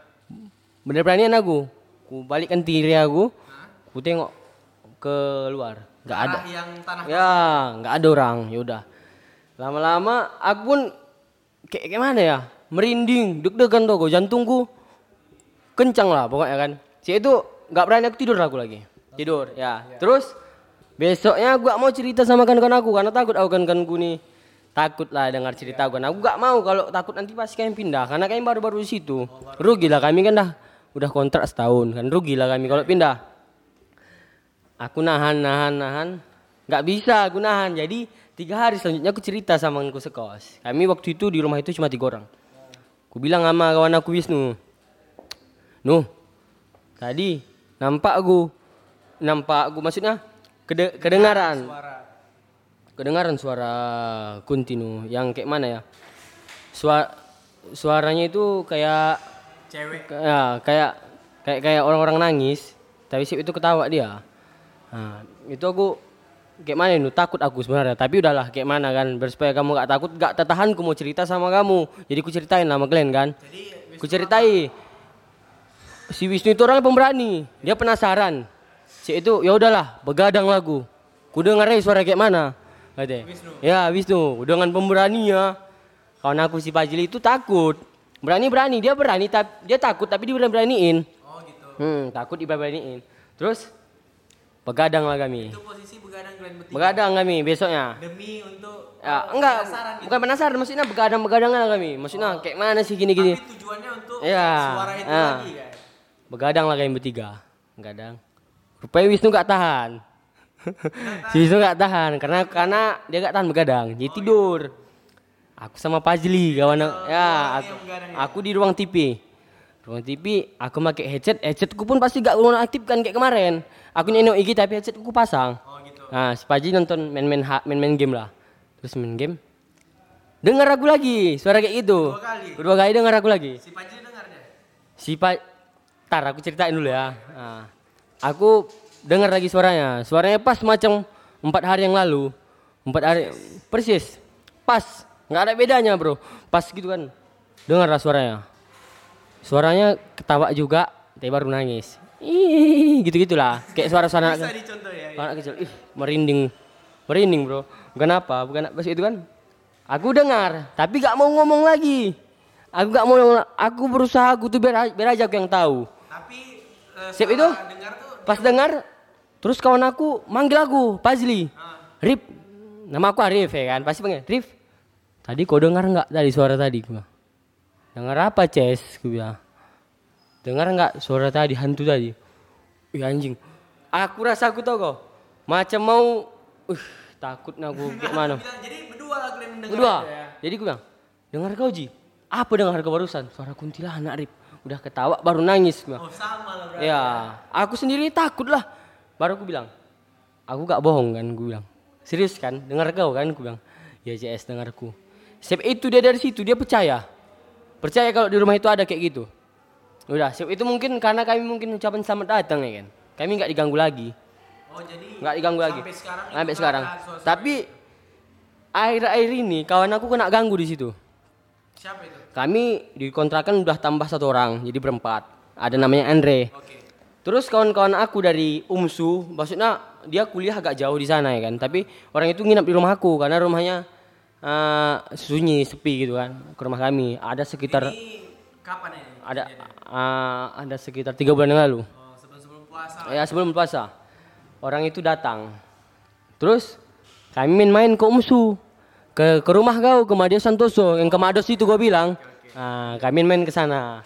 bener 0.83 1.05
beranian 1.05 1.37
aku, 1.37 1.69
ku 2.09 2.25
balikkan 2.25 2.64
diri 2.64 2.97
aku, 2.97 3.28
ku 3.93 4.00
tengok 4.00 4.33
ke 4.97 5.17
luar, 5.52 5.85
nggak 6.09 6.21
ada. 6.25 6.38
yang 6.49 6.69
tanah 6.81 7.05
Ya, 7.05 7.31
nggak 7.77 7.93
ada 8.00 8.07
orang. 8.09 8.37
Yaudah. 8.49 8.83
Lama-lama 9.61 10.33
aku 10.41 10.61
pun 10.65 10.81
kayak 11.69 11.85
kayak 11.93 12.03
mana 12.03 12.21
ya? 12.25 12.38
Merinding, 12.73 13.45
deg-degan 13.45 13.88
tuh, 13.88 13.97
gua, 13.97 14.12
jantungku 14.12 14.69
kencang 15.77 16.09
lah 16.09 16.25
pokoknya 16.29 16.57
kan. 16.57 16.71
Si 17.05 17.17
itu 17.17 17.45
nggak 17.69 17.85
berani 17.85 18.05
aku 18.09 18.17
tidur 18.17 18.37
aku 18.41 18.57
lagi. 18.57 18.81
Tidur, 19.17 19.53
ya. 19.53 19.85
Terus 20.00 20.33
besoknya 20.97 21.57
gua 21.61 21.77
mau 21.77 21.93
cerita 21.93 22.25
sama 22.25 22.49
kawan-kawan 22.49 22.81
aku 22.81 22.91
karena 22.97 23.11
takut 23.12 23.35
aku 23.37 23.49
kawan-kawanku 23.53 23.95
nih 24.00 24.17
takut 24.79 25.09
lah 25.11 25.27
dengar 25.35 25.59
cerita 25.59 25.91
gue. 25.91 25.99
Aku 25.99 26.23
gak 26.23 26.38
mau 26.38 26.62
kalau 26.62 26.87
takut 26.95 27.19
nanti 27.19 27.35
pasti 27.35 27.59
kalian 27.59 27.75
pindah 27.75 28.07
karena 28.07 28.31
kalian 28.31 28.47
baru-baru 28.47 28.79
di 28.79 28.87
situ. 28.87 29.27
Rugi 29.59 29.91
lah 29.91 29.99
kami 29.99 30.23
kan 30.23 30.38
dah 30.38 30.50
udah 30.95 31.11
kontrak 31.11 31.45
setahun 31.50 31.99
kan 31.99 32.07
rugi 32.07 32.38
lah 32.38 32.47
kami 32.47 32.71
kalau 32.71 32.87
pindah. 32.87 33.15
Aku 34.78 35.02
nahan, 35.02 35.42
nahan, 35.42 35.75
nahan. 35.75 36.08
Nggak 36.70 36.82
bisa 36.87 37.26
aku 37.26 37.42
nahan. 37.42 37.75
Jadi 37.75 38.06
tiga 38.38 38.54
hari 38.56 38.78
selanjutnya 38.78 39.11
aku 39.11 39.18
cerita 39.18 39.58
sama 39.58 39.82
aku 39.82 39.99
sekos. 39.99 40.62
Kami 40.62 40.87
waktu 40.87 41.18
itu 41.18 41.26
di 41.28 41.42
rumah 41.42 41.58
itu 41.58 41.75
cuma 41.75 41.90
tiga 41.90 42.14
orang. 42.14 42.25
Aku 43.11 43.18
bilang 43.18 43.42
sama 43.42 43.75
kawan 43.75 43.99
aku 43.99 44.14
Wisnu. 44.14 44.54
Nuh, 45.82 46.04
tadi 46.94 47.42
nampak 47.82 48.14
aku. 48.23 48.47
Nampak 49.18 49.75
aku 49.75 49.78
maksudnya 49.82 50.23
kede- 50.62 50.94
kedengaran. 51.02 51.66
suara. 51.66 51.97
Kedengaran 52.94 53.35
suara 53.38 53.73
kontinu 54.47 55.06
yang 55.11 55.35
kayak 55.35 55.49
mana 55.50 55.66
ya? 55.66 55.80
Suara 56.70 57.11
suaranya 57.75 58.30
itu 58.30 58.62
kayak 58.62 59.18
Cewek. 59.68 60.06
ya 60.08 60.62
kayak 60.62 60.90
kayak 61.44 61.61
kayak 61.61 61.82
orang-orang 61.85 62.16
nangis 62.16 62.73
tapi 63.12 63.28
sih 63.28 63.37
itu 63.37 63.50
ketawa 63.52 63.85
dia 63.90 64.25
nah, 64.92 65.23
itu 65.49 65.64
aku 65.64 65.99
kayak 66.66 66.78
mana 66.78 66.99
itu 66.99 67.11
takut 67.14 67.38
aku 67.38 67.62
sebenarnya. 67.62 67.95
Tapi 67.95 68.18
udahlah 68.18 68.50
kayak 68.50 68.66
mana 68.66 68.90
kan? 68.90 69.07
Bersupaya 69.18 69.54
kamu 69.54 69.78
gak 69.78 69.88
takut 69.90 70.11
gak 70.18 70.33
tertahan 70.35 70.75
aku 70.75 70.83
mau 70.83 70.97
cerita 70.97 71.23
sama 71.23 71.50
kamu. 71.54 71.87
Jadi 72.11 72.21
ku 72.23 72.30
ceritain 72.35 72.66
sama 72.66 72.85
kalian 72.90 73.11
kan. 73.14 73.28
Jadi 73.38 73.99
ku 73.99 74.07
ceritai. 74.11 74.71
Si 76.09 76.25
Wisnu 76.25 76.57
itu 76.57 76.62
orangnya 76.64 76.83
pemberani. 76.83 77.45
Dia 77.61 77.76
penasaran. 77.76 78.49
Si 78.88 79.12
itu 79.14 79.45
ya 79.45 79.54
udahlah 79.54 80.00
begadang 80.02 80.49
lagu 80.49 80.83
ku 81.30 81.45
dengar 81.45 81.68
aja 81.68 81.78
suara 81.85 82.02
kayak 82.02 82.18
mana? 82.18 82.57
Katanya 82.97 83.28
Wisnu. 83.28 83.50
ya 83.62 83.78
Wisnu. 83.92 84.23
Dengan 84.42 84.68
pemberaninya 84.75 85.54
kawan 86.18 86.42
aku 86.42 86.59
si 86.59 86.75
Fajli 86.75 87.07
itu 87.07 87.23
takut. 87.23 87.78
Berani 88.18 88.50
berani. 88.50 88.83
Dia 88.83 88.99
berani 88.99 89.30
tapi 89.30 89.52
dia 89.62 89.78
takut 89.78 90.11
tapi 90.11 90.26
dia 90.26 90.35
berani 90.35 90.50
beraniin 90.50 90.97
Oh 91.23 91.38
gitu. 91.47 91.66
hmm, 91.78 92.02
takut 92.11 92.35
diberaniin. 92.35 92.99
Terus 93.38 93.71
begadang 94.68 95.04
lah 95.08 95.16
kami 95.16 95.48
Itu 95.48 95.64
posisi 95.64 95.96
begadang 95.96 96.34
kalian 96.37 96.54
bertiga. 96.60 96.75
begadang 96.76 97.10
kami 97.16 97.37
besoknya 97.40 97.84
Demi 97.96 98.32
untuk 98.44 99.00
ya 99.00 99.16
oh, 99.25 99.38
enggak 99.38 99.56
penasaran 99.64 99.92
gitu. 99.96 100.04
bukan 100.04 100.18
penasaran 100.20 100.56
maksudnya 100.60 100.84
begadang 100.84 101.20
begadang 101.25 101.50
lah 101.50 101.70
kami 101.72 101.90
maksudnya 101.96 102.28
kayak 102.38 102.56
mana 102.56 102.80
sih 102.84 102.94
gini 102.94 103.12
gini 103.16 103.32
Tapi 103.32 103.48
tujuannya 103.56 103.90
untuk 103.96 104.18
Iya, 104.18 104.50
suara 104.75 104.92
itu 104.92 105.06
ah. 105.08 105.34
lagi 105.38 105.52
kan. 105.54 105.70
Begadang 106.28 106.64
lah 106.66 106.75
kalian 106.75 106.92
bertiga. 106.92 107.28
Begadang. 107.72 108.14
Rupanya 108.78 109.06
Wisnu 109.08 109.28
gak 109.30 109.46
tahan. 109.46 109.90
si 111.30 111.37
Wisnu 111.38 111.56
gak 111.56 111.78
tahan 111.78 112.10
karena 112.18 112.38
karena 112.44 112.80
dia 113.06 113.18
gak 113.22 113.32
tahan 113.32 113.46
begadang. 113.46 113.87
Jadi 113.94 114.10
tidur. 114.10 114.75
Aku 115.54 115.75
sama 115.75 115.98
Fazli 115.98 116.54
kawan 116.54 116.82
ya 116.82 116.90
aku, 117.58 117.66
yang 117.66 117.78
begadang 117.82 118.10
ya? 118.10 118.16
aku 118.20 118.38
di 118.42 118.50
ruang 118.52 118.72
TV. 118.75 119.22
Ruang 119.88 120.04
TV 120.04 120.52
aku 120.61 120.85
pakai 120.85 121.09
headset, 121.09 121.40
headsetku 121.40 121.88
pun 121.88 121.97
pasti 121.97 122.21
gak 122.21 122.37
aktifkan 122.37 123.00
kayak 123.00 123.16
kemarin. 123.16 123.64
Aku 123.97 124.12
nyenok 124.12 124.37
IG 124.37 124.52
tapi 124.52 124.76
headsetku 124.76 125.09
pasang. 125.09 125.57
Oh 125.64 125.80
gitu. 125.80 126.04
Nah, 126.12 126.37
si 126.37 126.45
Fazli 126.45 126.76
nonton 126.76 127.09
main-main 127.09 127.40
ha- 127.40 127.64
main-main 127.64 127.97
game 127.97 128.12
lah. 128.12 128.28
Terus 128.85 128.92
main 129.00 129.16
game. 129.16 129.40
dengar 130.45 130.68
aku 130.76 130.85
lagi 130.85 131.40
suara 131.40 131.64
kayak 131.64 131.83
gitu. 131.83 132.12
Dua 132.12 132.21
kali. 132.21 132.49
Kedua 132.52 132.75
kali 132.76 132.90
dengar 132.92 133.14
aku 133.16 133.28
lagi. 133.33 133.57
Si 133.57 133.73
dengar 133.73 134.25
deh. 134.28 134.42
Si 134.92 135.11
Pak, 135.16 135.35
tar 136.12 136.23
aku 136.37 136.45
ceritain 136.45 136.76
dulu 136.76 136.92
ya. 136.92 137.16
Nah, 137.33 137.64
aku 138.21 138.68
dengar 139.09 139.33
lagi 139.33 139.49
suaranya. 139.49 140.04
Suaranya 140.04 140.37
pas 140.37 140.61
macam 140.61 141.00
empat 141.40 141.62
hari 141.64 141.88
yang 141.88 141.97
lalu. 141.97 142.28
Empat 142.85 143.02
hari 143.09 143.23
persis, 143.73 144.21
pas, 144.68 144.85
nggak 145.33 145.42
ada 145.49 145.52
bedanya 145.57 145.92
bro. 145.97 146.21
Pas 146.52 146.64
gitu 146.68 146.92
kan, 146.92 147.09
dengarlah 147.64 147.97
suaranya. 147.97 148.58
Suaranya 149.49 149.97
ketawa 150.12 150.52
juga, 150.52 150.93
tapi 151.17 151.33
baru 151.33 151.49
nangis. 151.49 151.97
Ih, 152.21 153.00
gitu 153.00 153.17
gitulah. 153.25 153.64
Kayak 153.73 153.88
suara-suara 153.88 154.37
anak, 154.37 154.45
Bisa 154.45 154.52
dicontoh 154.52 154.93
ya. 154.93 155.09
anak 155.17 155.35
kecil. 155.40 155.55
Ih, 155.57 155.73
merinding, 155.97 156.40
merinding 157.09 157.43
bro. 157.49 157.64
Kenapa? 157.97 158.45
Bukan 158.45 158.76
pas 158.76 158.85
itu 158.85 159.00
kan? 159.00 159.25
Aku 159.88 160.12
dengar, 160.12 160.69
tapi 160.76 161.00
gak 161.00 161.17
mau 161.17 161.33
ngomong 161.33 161.64
lagi. 161.64 162.12
Aku 162.69 162.93
gak 162.93 163.09
mau, 163.09 163.17
ngomong, 163.17 163.40
aku 163.57 163.83
berusaha 163.88 164.37
aku 164.37 164.52
tuh 164.52 164.61
biar, 164.61 164.93
biar 164.93 165.17
aja 165.17 165.25
aku 165.25 165.40
yang 165.40 165.49
tahu. 165.49 165.88
Tapi 166.12 166.61
eh, 166.93 167.11
Siap 167.17 167.28
itu? 167.33 167.49
dengar 167.49 167.93
tuh 167.97 168.21
Pas 168.28 168.37
dengar, 168.45 168.85
terus 169.40 169.64
kawan 169.64 169.81
aku 169.81 170.28
manggil 170.28 170.61
aku, 170.61 171.00
Pazli. 171.00 171.49
Rip, 172.05 172.21
nama 172.85 173.17
aku 173.17 173.25
Arif 173.25 173.49
ya 173.49 173.64
kan, 173.73 173.81
pasti 173.81 174.05
panggil, 174.05 174.28
Rif. 174.28 174.45
Tadi 175.25 175.40
kau 175.49 175.57
dengar 175.57 175.88
nggak 175.88 176.12
tadi 176.12 176.28
suara 176.28 176.61
tadi? 176.61 176.85
Gua. 176.85 177.00
Dengar 177.99 178.31
apa, 178.31 178.47
Ces? 178.47 178.78
Gue 179.02 179.19
bilang. 179.19 179.35
Dengar 180.47 180.71
nggak 180.71 181.02
suara 181.02 181.35
tadi 181.35 181.59
hantu 181.59 181.83
tadi? 181.83 182.14
Ih 182.95 183.02
anjing. 183.02 183.35
Aku 183.90 184.23
rasa 184.23 184.55
aku 184.55 184.62
tau 184.62 184.78
kok. 184.78 184.97
Macam 185.50 185.81
mau, 185.83 186.05
uh, 186.71 186.85
takut 187.19 187.59
aku 187.59 187.99
gimana? 187.99 188.38
bilang 188.38 188.61
jadi 188.62 188.78
berdua 188.87 189.17
lah 189.19 189.31
kalian 189.35 189.50
mendengar 189.59 189.75
itu 189.75 189.83
ya. 190.14 190.25
Jadi 190.38 190.55
gue 190.55 190.67
bilang, 190.71 190.83
dengar 191.35 191.50
kau 191.59 191.71
Ji? 191.75 191.90
Apa 192.31 192.52
dengar 192.55 192.78
kau 192.87 192.95
barusan? 192.95 193.35
Suara 193.35 193.50
kuntilanak 193.59 194.14
Rip. 194.14 194.31
Udah 194.62 194.78
ketawa 194.78 195.19
baru 195.19 195.43
nangis 195.43 195.83
gue. 195.83 195.99
Oh 195.99 196.07
sama 196.14 196.55
lah 196.55 196.71
berarti. 196.71 196.87
Ya, 196.87 197.00
aku 197.50 197.75
sendiri 197.75 198.14
takut 198.14 198.47
lah. 198.47 198.62
Baru 199.19 199.35
aku 199.35 199.43
bilang, 199.43 199.67
aku 200.47 200.62
gak 200.71 200.78
bohong 200.87 201.19
kan, 201.19 201.26
gue 201.35 201.47
bilang. 201.50 201.67
Serius 202.07 202.38
kan, 202.38 202.62
dengar 202.62 202.95
kau 202.95 203.11
kan, 203.11 203.26
gue 203.35 203.43
bilang. 203.43 203.59
Ya 204.07 204.14
JS 204.14 204.47
dengarku. 204.47 204.95
Sep 205.43 205.67
itu 205.67 205.90
dia 205.90 205.99
dari 205.99 206.23
situ, 206.23 206.47
dia 206.47 206.55
percaya. 206.55 207.17
Percaya 207.78 208.11
kalau 208.11 208.26
di 208.26 208.38
rumah 208.38 208.59
itu 208.59 208.66
ada 208.66 208.83
kayak 208.83 209.00
gitu. 209.14 209.24
Udah, 210.09 210.33
sep 210.33 210.48
itu 210.50 210.64
mungkin 210.64 210.96
karena 210.98 211.22
kami 211.22 211.44
mungkin 211.44 211.76
ucapan 211.76 212.00
selamat 212.00 212.26
datang 212.40 212.64
ya 212.64 212.83
kan. 212.83 212.87
Kami 213.18 213.31
nggak 213.38 213.50
diganggu 213.50 213.76
lagi, 213.76 214.09
Oh 214.72 214.83
jadi 214.85 215.07
nggak 215.18 215.35
diganggu 215.40 215.61
lagi. 215.61 215.81
sampai 215.81 215.94
sekarang 215.94 216.24
itu 216.24 216.35
Sampai 216.37 216.55
sekarang. 216.55 216.85
Tapi 217.24 217.53
akhir-akhir 218.72 219.31
ini 219.33 219.59
kawan 219.64 219.90
aku 219.96 220.07
kena 220.07 220.31
ganggu 220.31 220.57
di 220.57 220.66
situ. 220.68 220.88
siapa 221.79 222.03
itu? 222.05 222.18
Kami 222.35 222.94
dikontrakan 222.94 223.62
udah 223.62 223.76
tambah 223.79 224.07
satu 224.07 224.31
orang, 224.31 224.62
jadi 224.66 224.79
berempat. 224.79 225.26
Ada 225.59 225.74
namanya 225.74 226.11
Andre. 226.11 226.55
Oke. 226.55 226.79
Terus 227.26 227.50
kawan-kawan 227.50 227.98
aku 227.98 228.22
dari 228.22 228.62
UMSU, 228.70 229.26
maksudnya 229.35 229.83
dia 230.07 230.24
kuliah 230.24 230.55
agak 230.57 230.79
jauh 230.79 230.94
di 230.94 231.07
sana 231.07 231.35
ya 231.35 231.50
kan. 231.50 231.59
Tapi 231.59 231.83
orang 232.14 232.31
itu 232.31 232.46
nginap 232.46 232.64
di 232.64 232.72
rumah 232.72 232.94
aku 232.94 233.18
karena 233.18 233.42
rumahnya 233.42 233.83
eh, 234.42 234.96
sunyi, 235.16 235.64
sepi 235.66 236.07
gitu 236.07 236.18
kan. 236.18 236.35
Ke 236.55 236.61
rumah 236.62 236.81
kami 236.81 237.18
ada 237.18 237.42
sekitar 237.42 237.90
Ini 237.90 238.29
kapan 238.62 238.98
ini? 238.98 239.11
ada 239.24 239.42
eh, 239.88 240.46
ada 240.66 240.77
sekitar 240.77 241.12
tiga 241.16 241.35
bulan 241.35 241.53
yang 241.53 241.62
lalu. 241.64 241.81
Oh 241.85 242.14
sebelum 242.16 242.40
sebelum 242.40 242.62
puasa. 242.68 242.98
Ya 243.11 243.22
sebelum 243.27 243.51
puasa. 243.55 243.83
Orang 244.59 244.83
itu 244.87 244.98
datang. 244.98 245.55
Terus 246.38 246.79
kami 247.35 247.55
main-main 247.55 247.94
ke 247.94 248.05
UMSU. 248.05 248.59
Ke 249.14 249.42
ke 249.42 249.51
rumah 249.51 249.74
kau 249.83 250.07
ke 250.07 250.14
Madia 250.14 250.38
Santoso 250.38 250.94
yang 250.94 251.11
ke 251.11 251.18
Mados 251.18 251.46
itu 251.51 251.66
gua 251.66 251.79
bilang. 251.79 252.14
Nah, 252.55 252.98
kami 252.98 253.22
main 253.22 253.42
ke 253.46 253.51
sana. 253.55 254.03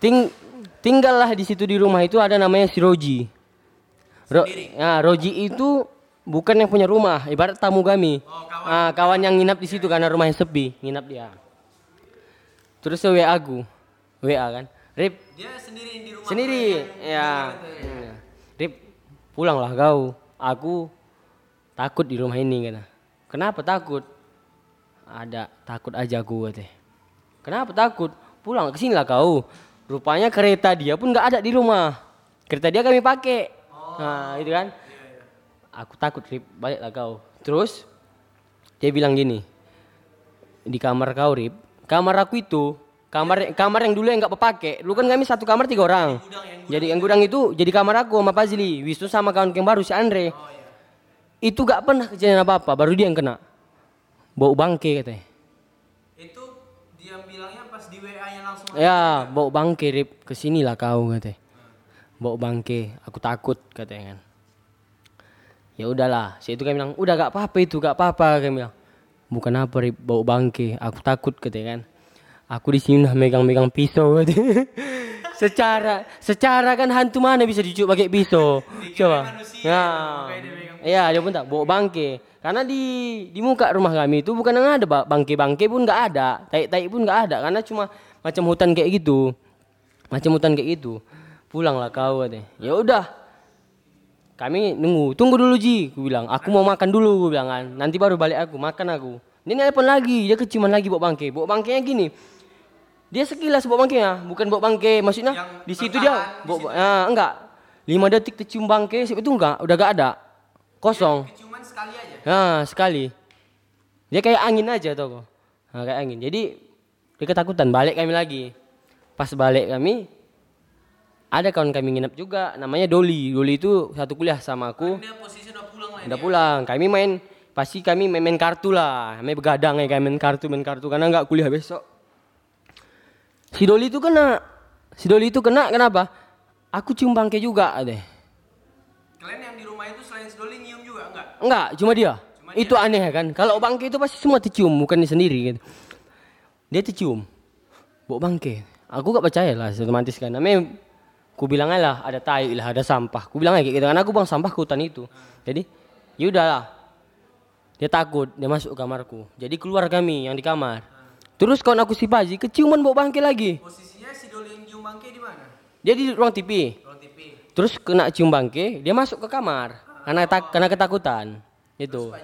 Ting 0.00 0.28
tinggallah 0.84 1.32
di 1.32 1.44
situ 1.44 1.64
di 1.64 1.76
rumah 1.80 2.04
itu 2.04 2.20
ada 2.20 2.36
namanya 2.36 2.68
si 2.68 2.78
Roji. 2.80 3.28
Ro 4.28 4.44
ya, 4.48 5.00
Roji 5.00 5.48
itu 5.48 5.84
bukan 6.26 6.58
yang 6.58 6.68
punya 6.68 6.90
rumah, 6.90 7.22
ibarat 7.30 7.56
tamu 7.56 7.80
kami. 7.86 8.18
Oh, 8.26 8.44
kawan. 8.50 8.66
Ah, 8.66 8.90
kawan 8.90 9.22
yang 9.22 9.34
nginap 9.38 9.62
di 9.62 9.68
situ 9.70 9.86
karena 9.86 10.10
rumahnya 10.10 10.34
sepi, 10.34 10.74
nginap 10.82 11.06
dia. 11.06 11.30
Terus 12.82 13.00
WA 13.06 13.30
aku. 13.30 13.62
WA 14.20 14.46
kan. 14.50 14.64
Rip, 14.96 15.14
Dia 15.36 15.52
sendiri 15.60 15.92
di 16.02 16.10
rumah. 16.16 16.26
sendiri 16.26 16.64
ya. 17.04 17.52
itu 17.52 17.68
Hmm. 17.84 18.12
Rip 18.56 18.72
pulanglah 19.36 19.68
kau 19.76 20.16
aku 20.40 20.88
takut 21.76 22.08
di 22.08 22.16
rumah 22.16 22.40
ini 22.40 22.72
kan 22.72 22.80
kenapa 23.28 23.60
takut 23.60 24.00
ada 25.04 25.52
takut 25.68 25.92
aja 25.92 26.24
aku 26.24 26.48
katanya 26.48 26.72
kenapa 27.44 27.70
takut 27.76 28.10
pulang 28.40 28.72
ke 28.72 28.80
sini 28.80 28.96
lah 28.96 29.04
kau 29.04 29.44
rupanya 29.84 30.32
kereta 30.32 30.72
dia 30.72 30.96
pun 30.96 31.12
nggak 31.12 31.36
ada 31.36 31.38
di 31.44 31.52
rumah 31.52 32.00
kereta 32.48 32.72
dia 32.72 32.80
kami 32.80 33.04
pakai 33.04 33.52
nah 34.00 34.40
itu 34.40 34.48
kan 34.48 34.72
aku 35.76 35.94
takut 36.00 36.24
Rip. 36.24 36.44
Baliklah 36.56 36.90
kau. 36.90 37.12
Terus 37.44 37.84
dia 38.80 38.88
bilang 38.92 39.12
gini 39.16 39.40
di 40.66 40.78
kamar 40.82 41.14
kau 41.14 41.32
Rip 41.38 41.54
kamar 41.86 42.26
aku 42.26 42.42
itu 42.42 42.74
kamar 43.08 43.54
kamar 43.54 43.86
yang 43.86 43.94
dulu 43.94 44.06
yang 44.10 44.18
nggak 44.18 44.34
pakai 44.34 44.82
dulu 44.82 44.98
kan 44.98 45.06
kami 45.06 45.24
satu 45.24 45.46
kamar 45.46 45.70
tiga 45.70 45.86
orang. 45.86 46.18
Jadi 46.66 46.90
yang 46.90 46.98
gudang 46.98 47.22
itu 47.22 47.54
jadi 47.54 47.70
kamar 47.70 48.04
aku 48.04 48.18
sama 48.18 48.34
Fazli 48.34 48.82
Wisnu 48.82 49.06
sama 49.06 49.30
kawan 49.30 49.54
yang 49.54 49.64
baru 49.64 49.80
si 49.86 49.94
Andre. 49.94 50.34
Itu 51.38 51.62
gak 51.68 51.84
pernah 51.84 52.10
kejadian 52.10 52.42
apa 52.42 52.58
apa 52.58 52.72
baru 52.74 52.96
dia 52.96 53.06
yang 53.06 53.14
kena. 53.14 53.38
Bau 54.34 54.56
bangke 54.56 55.04
katanya. 55.04 55.22
Itu 56.18 56.42
dia 56.98 57.22
bilangnya 57.22 57.70
pas 57.70 57.86
di 57.86 58.02
WA 58.02 58.26
nya 58.34 58.40
langsung. 58.42 58.74
ya 58.74 59.30
bau 59.30 59.48
bangke 59.54 59.94
Rip. 59.94 60.26
Ke 60.26 60.34
sini 60.34 60.66
lah 60.66 60.74
kau 60.74 61.14
katanya. 61.14 61.38
Bau 62.18 62.34
bangke 62.34 62.98
aku 63.06 63.22
takut 63.22 63.62
katanya 63.70 64.16
kan 64.16 64.18
ya 65.76 65.86
udahlah. 65.86 66.40
Si 66.42 66.56
itu 66.56 66.64
kami 66.64 66.76
bilang 66.80 66.92
udah 66.96 67.14
gak 67.16 67.30
apa-apa 67.32 67.56
itu 67.62 67.76
gak 67.78 67.94
apa-apa. 67.94 68.40
Kami 68.42 68.64
bilang 68.64 68.74
bukan 69.28 69.52
apa 69.56 69.76
Rip. 69.84 69.96
Bau 70.00 70.24
bangke. 70.24 70.74
Aku 70.80 70.98
takut 71.04 71.36
katanya 71.36 71.76
kan. 71.76 71.80
Aku 72.46 72.72
di 72.72 72.80
sini 72.80 73.04
udah 73.06 73.14
megang-megang 73.14 73.68
pisau. 73.70 74.18
Katanya. 74.18 74.64
secara 75.40 76.08
secara 76.16 76.72
kan 76.74 76.88
hantu 76.88 77.20
mana 77.20 77.44
bisa 77.44 77.60
dicuci 77.60 77.84
pakai 77.84 78.08
pisau? 78.08 78.64
Coba. 78.96 79.36
manusia, 79.36 79.68
ya. 79.68 79.84
dia 80.40 80.72
Iya, 80.86 81.02
dia 81.12 81.20
pun 81.20 81.32
tak. 81.34 81.44
Bawa 81.50 81.64
bangke. 81.66 82.22
Karena 82.38 82.62
di 82.62 82.82
di 83.34 83.42
muka 83.42 83.74
rumah 83.74 83.90
kami 83.90 84.22
itu 84.22 84.30
bukan 84.30 84.54
yang 84.54 84.78
ada. 84.78 84.86
Ba- 84.86 85.02
bangke-bangke 85.02 85.66
pun 85.66 85.82
nggak 85.82 86.00
ada, 86.14 86.46
tai-tai 86.46 86.86
pun 86.86 87.02
nggak 87.02 87.18
ada. 87.26 87.36
Karena 87.42 87.60
cuma 87.60 87.90
macam 88.22 88.42
hutan 88.46 88.70
kayak 88.70 89.02
gitu. 89.02 89.34
Macam 90.06 90.30
hutan 90.38 90.54
kayak 90.54 90.78
gitu. 90.78 91.02
Pulanglah 91.50 91.90
kau 91.90 92.22
katanya. 92.22 92.46
Ya 92.62 92.72
udah. 92.78 93.04
Kami 94.36 94.76
nunggu, 94.76 95.16
tunggu 95.16 95.40
dulu 95.40 95.56
Ji, 95.56 95.88
aku 95.88 96.12
bilang. 96.12 96.28
Aku 96.28 96.52
mau 96.52 96.60
makan 96.60 96.92
dulu, 96.92 97.24
aku 97.24 97.26
bilang 97.32 97.48
kan. 97.48 97.64
Nanti 97.72 97.96
baru 97.96 98.20
balik 98.20 98.36
aku, 98.44 98.60
makan 98.60 98.86
aku. 98.92 99.12
Dia 99.48 99.56
nelpon 99.56 99.88
lagi, 99.88 100.28
dia 100.28 100.36
keciuman 100.36 100.68
lagi 100.68 100.92
bawa 100.92 101.08
bangke. 101.08 101.32
Bawa 101.32 101.56
bangkenya 101.56 101.80
gini. 101.80 102.06
Dia 103.08 103.24
sekilas 103.24 103.64
bawa 103.64 103.88
bangkenya, 103.88 104.28
bukan 104.28 104.52
bawa 104.52 104.60
bangke. 104.68 105.00
Maksudnya 105.00 105.32
Yang 105.32 105.48
di 105.64 105.74
situ 105.74 105.96
dia 105.96 106.36
bawa, 106.44 106.68
ah, 106.76 107.04
enggak. 107.08 107.32
Lima 107.88 108.12
detik 108.12 108.36
tercium 108.36 108.68
bangke, 108.68 109.08
itu 109.08 109.30
enggak, 109.32 109.56
udah 109.64 109.74
gak 109.78 109.90
ada. 109.96 110.20
Kosong. 110.84 111.24
Cuman 111.32 111.62
sekali 111.64 111.96
aja. 111.96 112.16
Nah, 112.28 112.56
sekali. 112.68 113.08
Dia 114.12 114.20
kayak 114.20 114.42
angin 114.44 114.68
aja 114.68 114.92
tau 114.92 115.06
kok. 115.08 115.24
Nah, 115.72 115.82
kayak 115.88 115.98
angin. 116.04 116.18
Jadi 116.20 116.42
dia 117.16 117.24
ketakutan, 117.24 117.72
balik 117.72 117.96
kami 117.96 118.12
lagi. 118.12 118.42
Pas 119.16 119.32
balik 119.32 119.72
kami 119.72 120.12
ada 121.26 121.48
kawan 121.50 121.74
kami 121.74 121.98
nginep 121.98 122.14
juga 122.14 122.54
namanya 122.54 122.86
Doli. 122.86 123.34
Doli 123.34 123.58
itu 123.58 123.90
satu 123.92 124.14
kuliah 124.14 124.38
sama 124.38 124.72
aku. 124.72 125.02
Dia 125.02 125.14
posisi 125.18 125.50
udah 125.50 125.66
pulang 125.68 125.90
lah. 125.92 126.02
Udah 126.06 126.18
pulang. 126.18 126.58
Kami 126.62 126.86
main 126.86 127.10
pasti 127.50 127.82
kami 127.82 128.06
main, 128.06 128.22
main 128.22 128.38
kartu 128.38 128.70
lah. 128.70 129.18
Kami 129.18 129.32
begadang 129.34 129.82
ya 129.82 129.86
kami 129.90 130.12
main 130.12 130.18
kartu 130.22 130.46
main 130.46 130.62
kartu 130.62 130.86
karena 130.86 131.10
nggak 131.10 131.26
kuliah 131.26 131.50
besok. 131.50 131.82
Si 133.50 133.66
Doli 133.66 133.90
itu 133.90 133.98
kena. 133.98 134.38
Si 134.94 135.10
Doli 135.10 135.28
itu 135.28 135.42
kena 135.42 135.68
kenapa? 135.68 136.08
Aku 136.70 136.92
cium 136.92 137.16
bangke 137.16 137.40
juga 137.40 137.72
deh. 137.82 138.16
Kalian 139.26 139.40
yang 139.42 139.56
di 139.58 139.64
rumah 139.66 139.90
itu 139.90 140.02
selain 140.06 140.30
Sedoli 140.30 140.60
nyium 140.62 140.86
juga 140.86 141.10
enggak? 141.10 141.26
Enggak, 141.42 141.66
cuma 141.80 141.92
dia. 141.96 142.14
itu 142.54 142.72
aneh 142.78 143.02
ya 143.02 143.10
kan. 143.10 143.26
Kalau 143.34 143.58
bangke 143.58 143.90
itu 143.90 143.98
pasti 143.98 144.16
semua 144.22 144.38
tercium, 144.38 144.70
bukan 144.70 145.02
dia 145.02 145.10
sendiri 145.10 145.38
gitu. 145.50 145.60
Dia 146.70 146.80
tercium. 146.80 147.26
Bau 148.06 148.22
bangke. 148.22 148.62
Aku 148.86 149.10
gak 149.10 149.26
percaya 149.26 149.50
lah 149.52 149.74
otomatis 149.74 150.14
kan. 150.14 150.30
Namanya 150.30 150.62
ku 151.36 151.44
bilang 151.46 151.68
lah 151.68 152.02
ada 152.02 152.18
tai 152.18 152.56
lah, 152.56 152.72
ada 152.72 152.80
sampah. 152.80 153.28
Ku 153.28 153.36
bilang 153.36 153.54
kayak 153.60 153.76
gitu 153.76 153.86
kan 153.86 153.98
aku 154.00 154.10
buang 154.10 154.26
sampah 154.26 154.50
ke 154.50 154.58
hutan 154.58 154.80
itu. 154.80 155.04
Jadi 155.44 155.62
yaudah 156.16 156.44
lah. 156.44 156.64
Dia 157.76 157.92
takut, 157.92 158.32
dia 158.32 158.48
masuk 158.48 158.72
ke 158.72 158.76
kamarku. 158.80 159.28
Jadi 159.36 159.60
keluar 159.60 159.84
kami 159.92 160.26
yang 160.26 160.34
di 160.34 160.40
kamar. 160.40 160.80
Terus 161.36 161.60
kawan 161.60 161.84
aku 161.84 161.92
si 161.92 162.08
Paji 162.08 162.40
keciuman 162.40 162.80
bau 162.80 162.96
bangke 162.96 163.20
lagi. 163.20 163.60
Posisinya 163.60 164.08
si 164.16 164.32
Doli 164.32 164.56
yang 164.56 164.64
nyium 164.64 164.80
bangke 164.80 165.12
di 165.12 165.20
mana? 165.20 165.44
Dia 165.84 165.92
di 165.92 166.08
ruang 166.16 166.32
TV. 166.32 166.80
Ruang 166.80 166.96
TV. 166.96 167.18
Terus 167.52 167.76
kena 167.76 168.08
cium 168.08 168.32
bangke, 168.32 168.80
dia 168.80 168.96
masuk 168.96 169.20
ke 169.20 169.28
kamar 169.28 169.76
karena 170.08 170.24
tak, 170.24 170.48
karena 170.48 170.72
ketakutan. 170.72 171.36
Itu. 171.76 172.16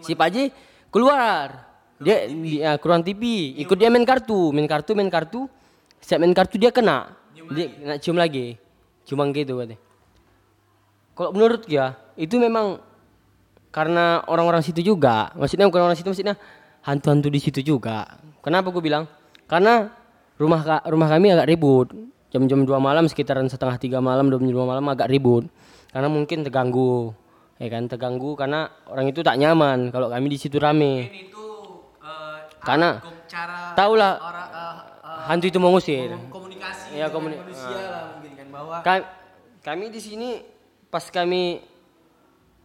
Si 0.00 0.16
Pak 0.16 0.32
Haji 0.32 0.44
keluar, 0.88 1.68
Dia 1.98 2.30
dia 2.30 2.78
ke 2.78 2.86
ruang 2.86 3.02
TV, 3.02 3.54
ikut 3.58 3.74
dia 3.74 3.90
main 3.90 4.06
kartu, 4.06 4.54
main 4.54 4.70
kartu, 4.70 4.94
main 4.94 5.10
kartu. 5.10 5.50
Setiap 5.98 6.22
main 6.22 6.30
kartu 6.30 6.54
dia 6.54 6.70
kena. 6.70 7.17
Dia 7.54 7.66
nak 7.84 7.98
cium 8.00 8.16
lagi. 8.16 8.56
Cuma 9.08 9.24
gitu 9.32 9.56
katanya. 9.56 9.80
Kalau 11.16 11.30
menurut 11.34 11.66
dia, 11.66 11.98
itu 12.14 12.38
memang 12.38 12.78
karena 13.74 14.22
orang-orang 14.28 14.62
situ 14.62 14.84
juga. 14.84 15.32
Maksudnya 15.34 15.66
bukan 15.66 15.82
orang 15.90 15.96
situ, 15.98 16.08
maksudnya 16.08 16.36
hantu-hantu 16.86 17.28
di 17.32 17.40
situ 17.40 17.60
juga. 17.64 18.06
Kenapa 18.44 18.70
gue 18.70 18.82
bilang? 18.84 19.10
Karena 19.48 19.90
rumah 20.38 20.84
rumah 20.86 21.08
kami 21.08 21.34
agak 21.34 21.48
ribut. 21.48 21.88
Jam-jam 22.28 22.68
2 22.68 22.76
malam 22.76 23.08
sekitaran 23.08 23.48
setengah 23.48 23.80
tiga 23.80 23.98
malam, 24.04 24.28
jam 24.28 24.44
2 24.44 24.52
malam 24.52 24.84
agak 24.92 25.08
ribut. 25.08 25.48
Karena 25.88 26.12
mungkin 26.12 26.44
terganggu. 26.44 27.16
Ya 27.58 27.66
kan, 27.72 27.90
terganggu 27.90 28.38
karena 28.38 28.70
orang 28.86 29.10
itu 29.10 29.18
tak 29.26 29.34
nyaman 29.34 29.90
kalau 29.90 30.06
kami 30.06 30.30
di 30.30 30.38
situ 30.38 30.62
rame. 30.62 31.10
Mungkin 31.10 31.26
itu 31.26 31.46
eh, 31.98 32.38
Karena 32.62 33.02
cara 33.26 33.74
orang 33.74 34.14
eh, 34.46 34.76
eh, 35.02 35.18
hantu 35.26 35.46
itu 35.50 35.58
mengusir. 35.58 36.06
komunikasi 36.30 36.47
Iya, 36.58 37.06
dengan 37.06 37.10
komuni- 37.10 37.38
manusia 37.38 37.80
lah 37.84 38.04
mungkin 38.12 38.32
kan 38.34 38.48
bahwa 38.50 38.76
Ka- 38.80 39.08
kami 39.60 39.84
di 39.88 39.98
sini 39.98 40.28
pas 40.86 41.04
kami 41.08 41.62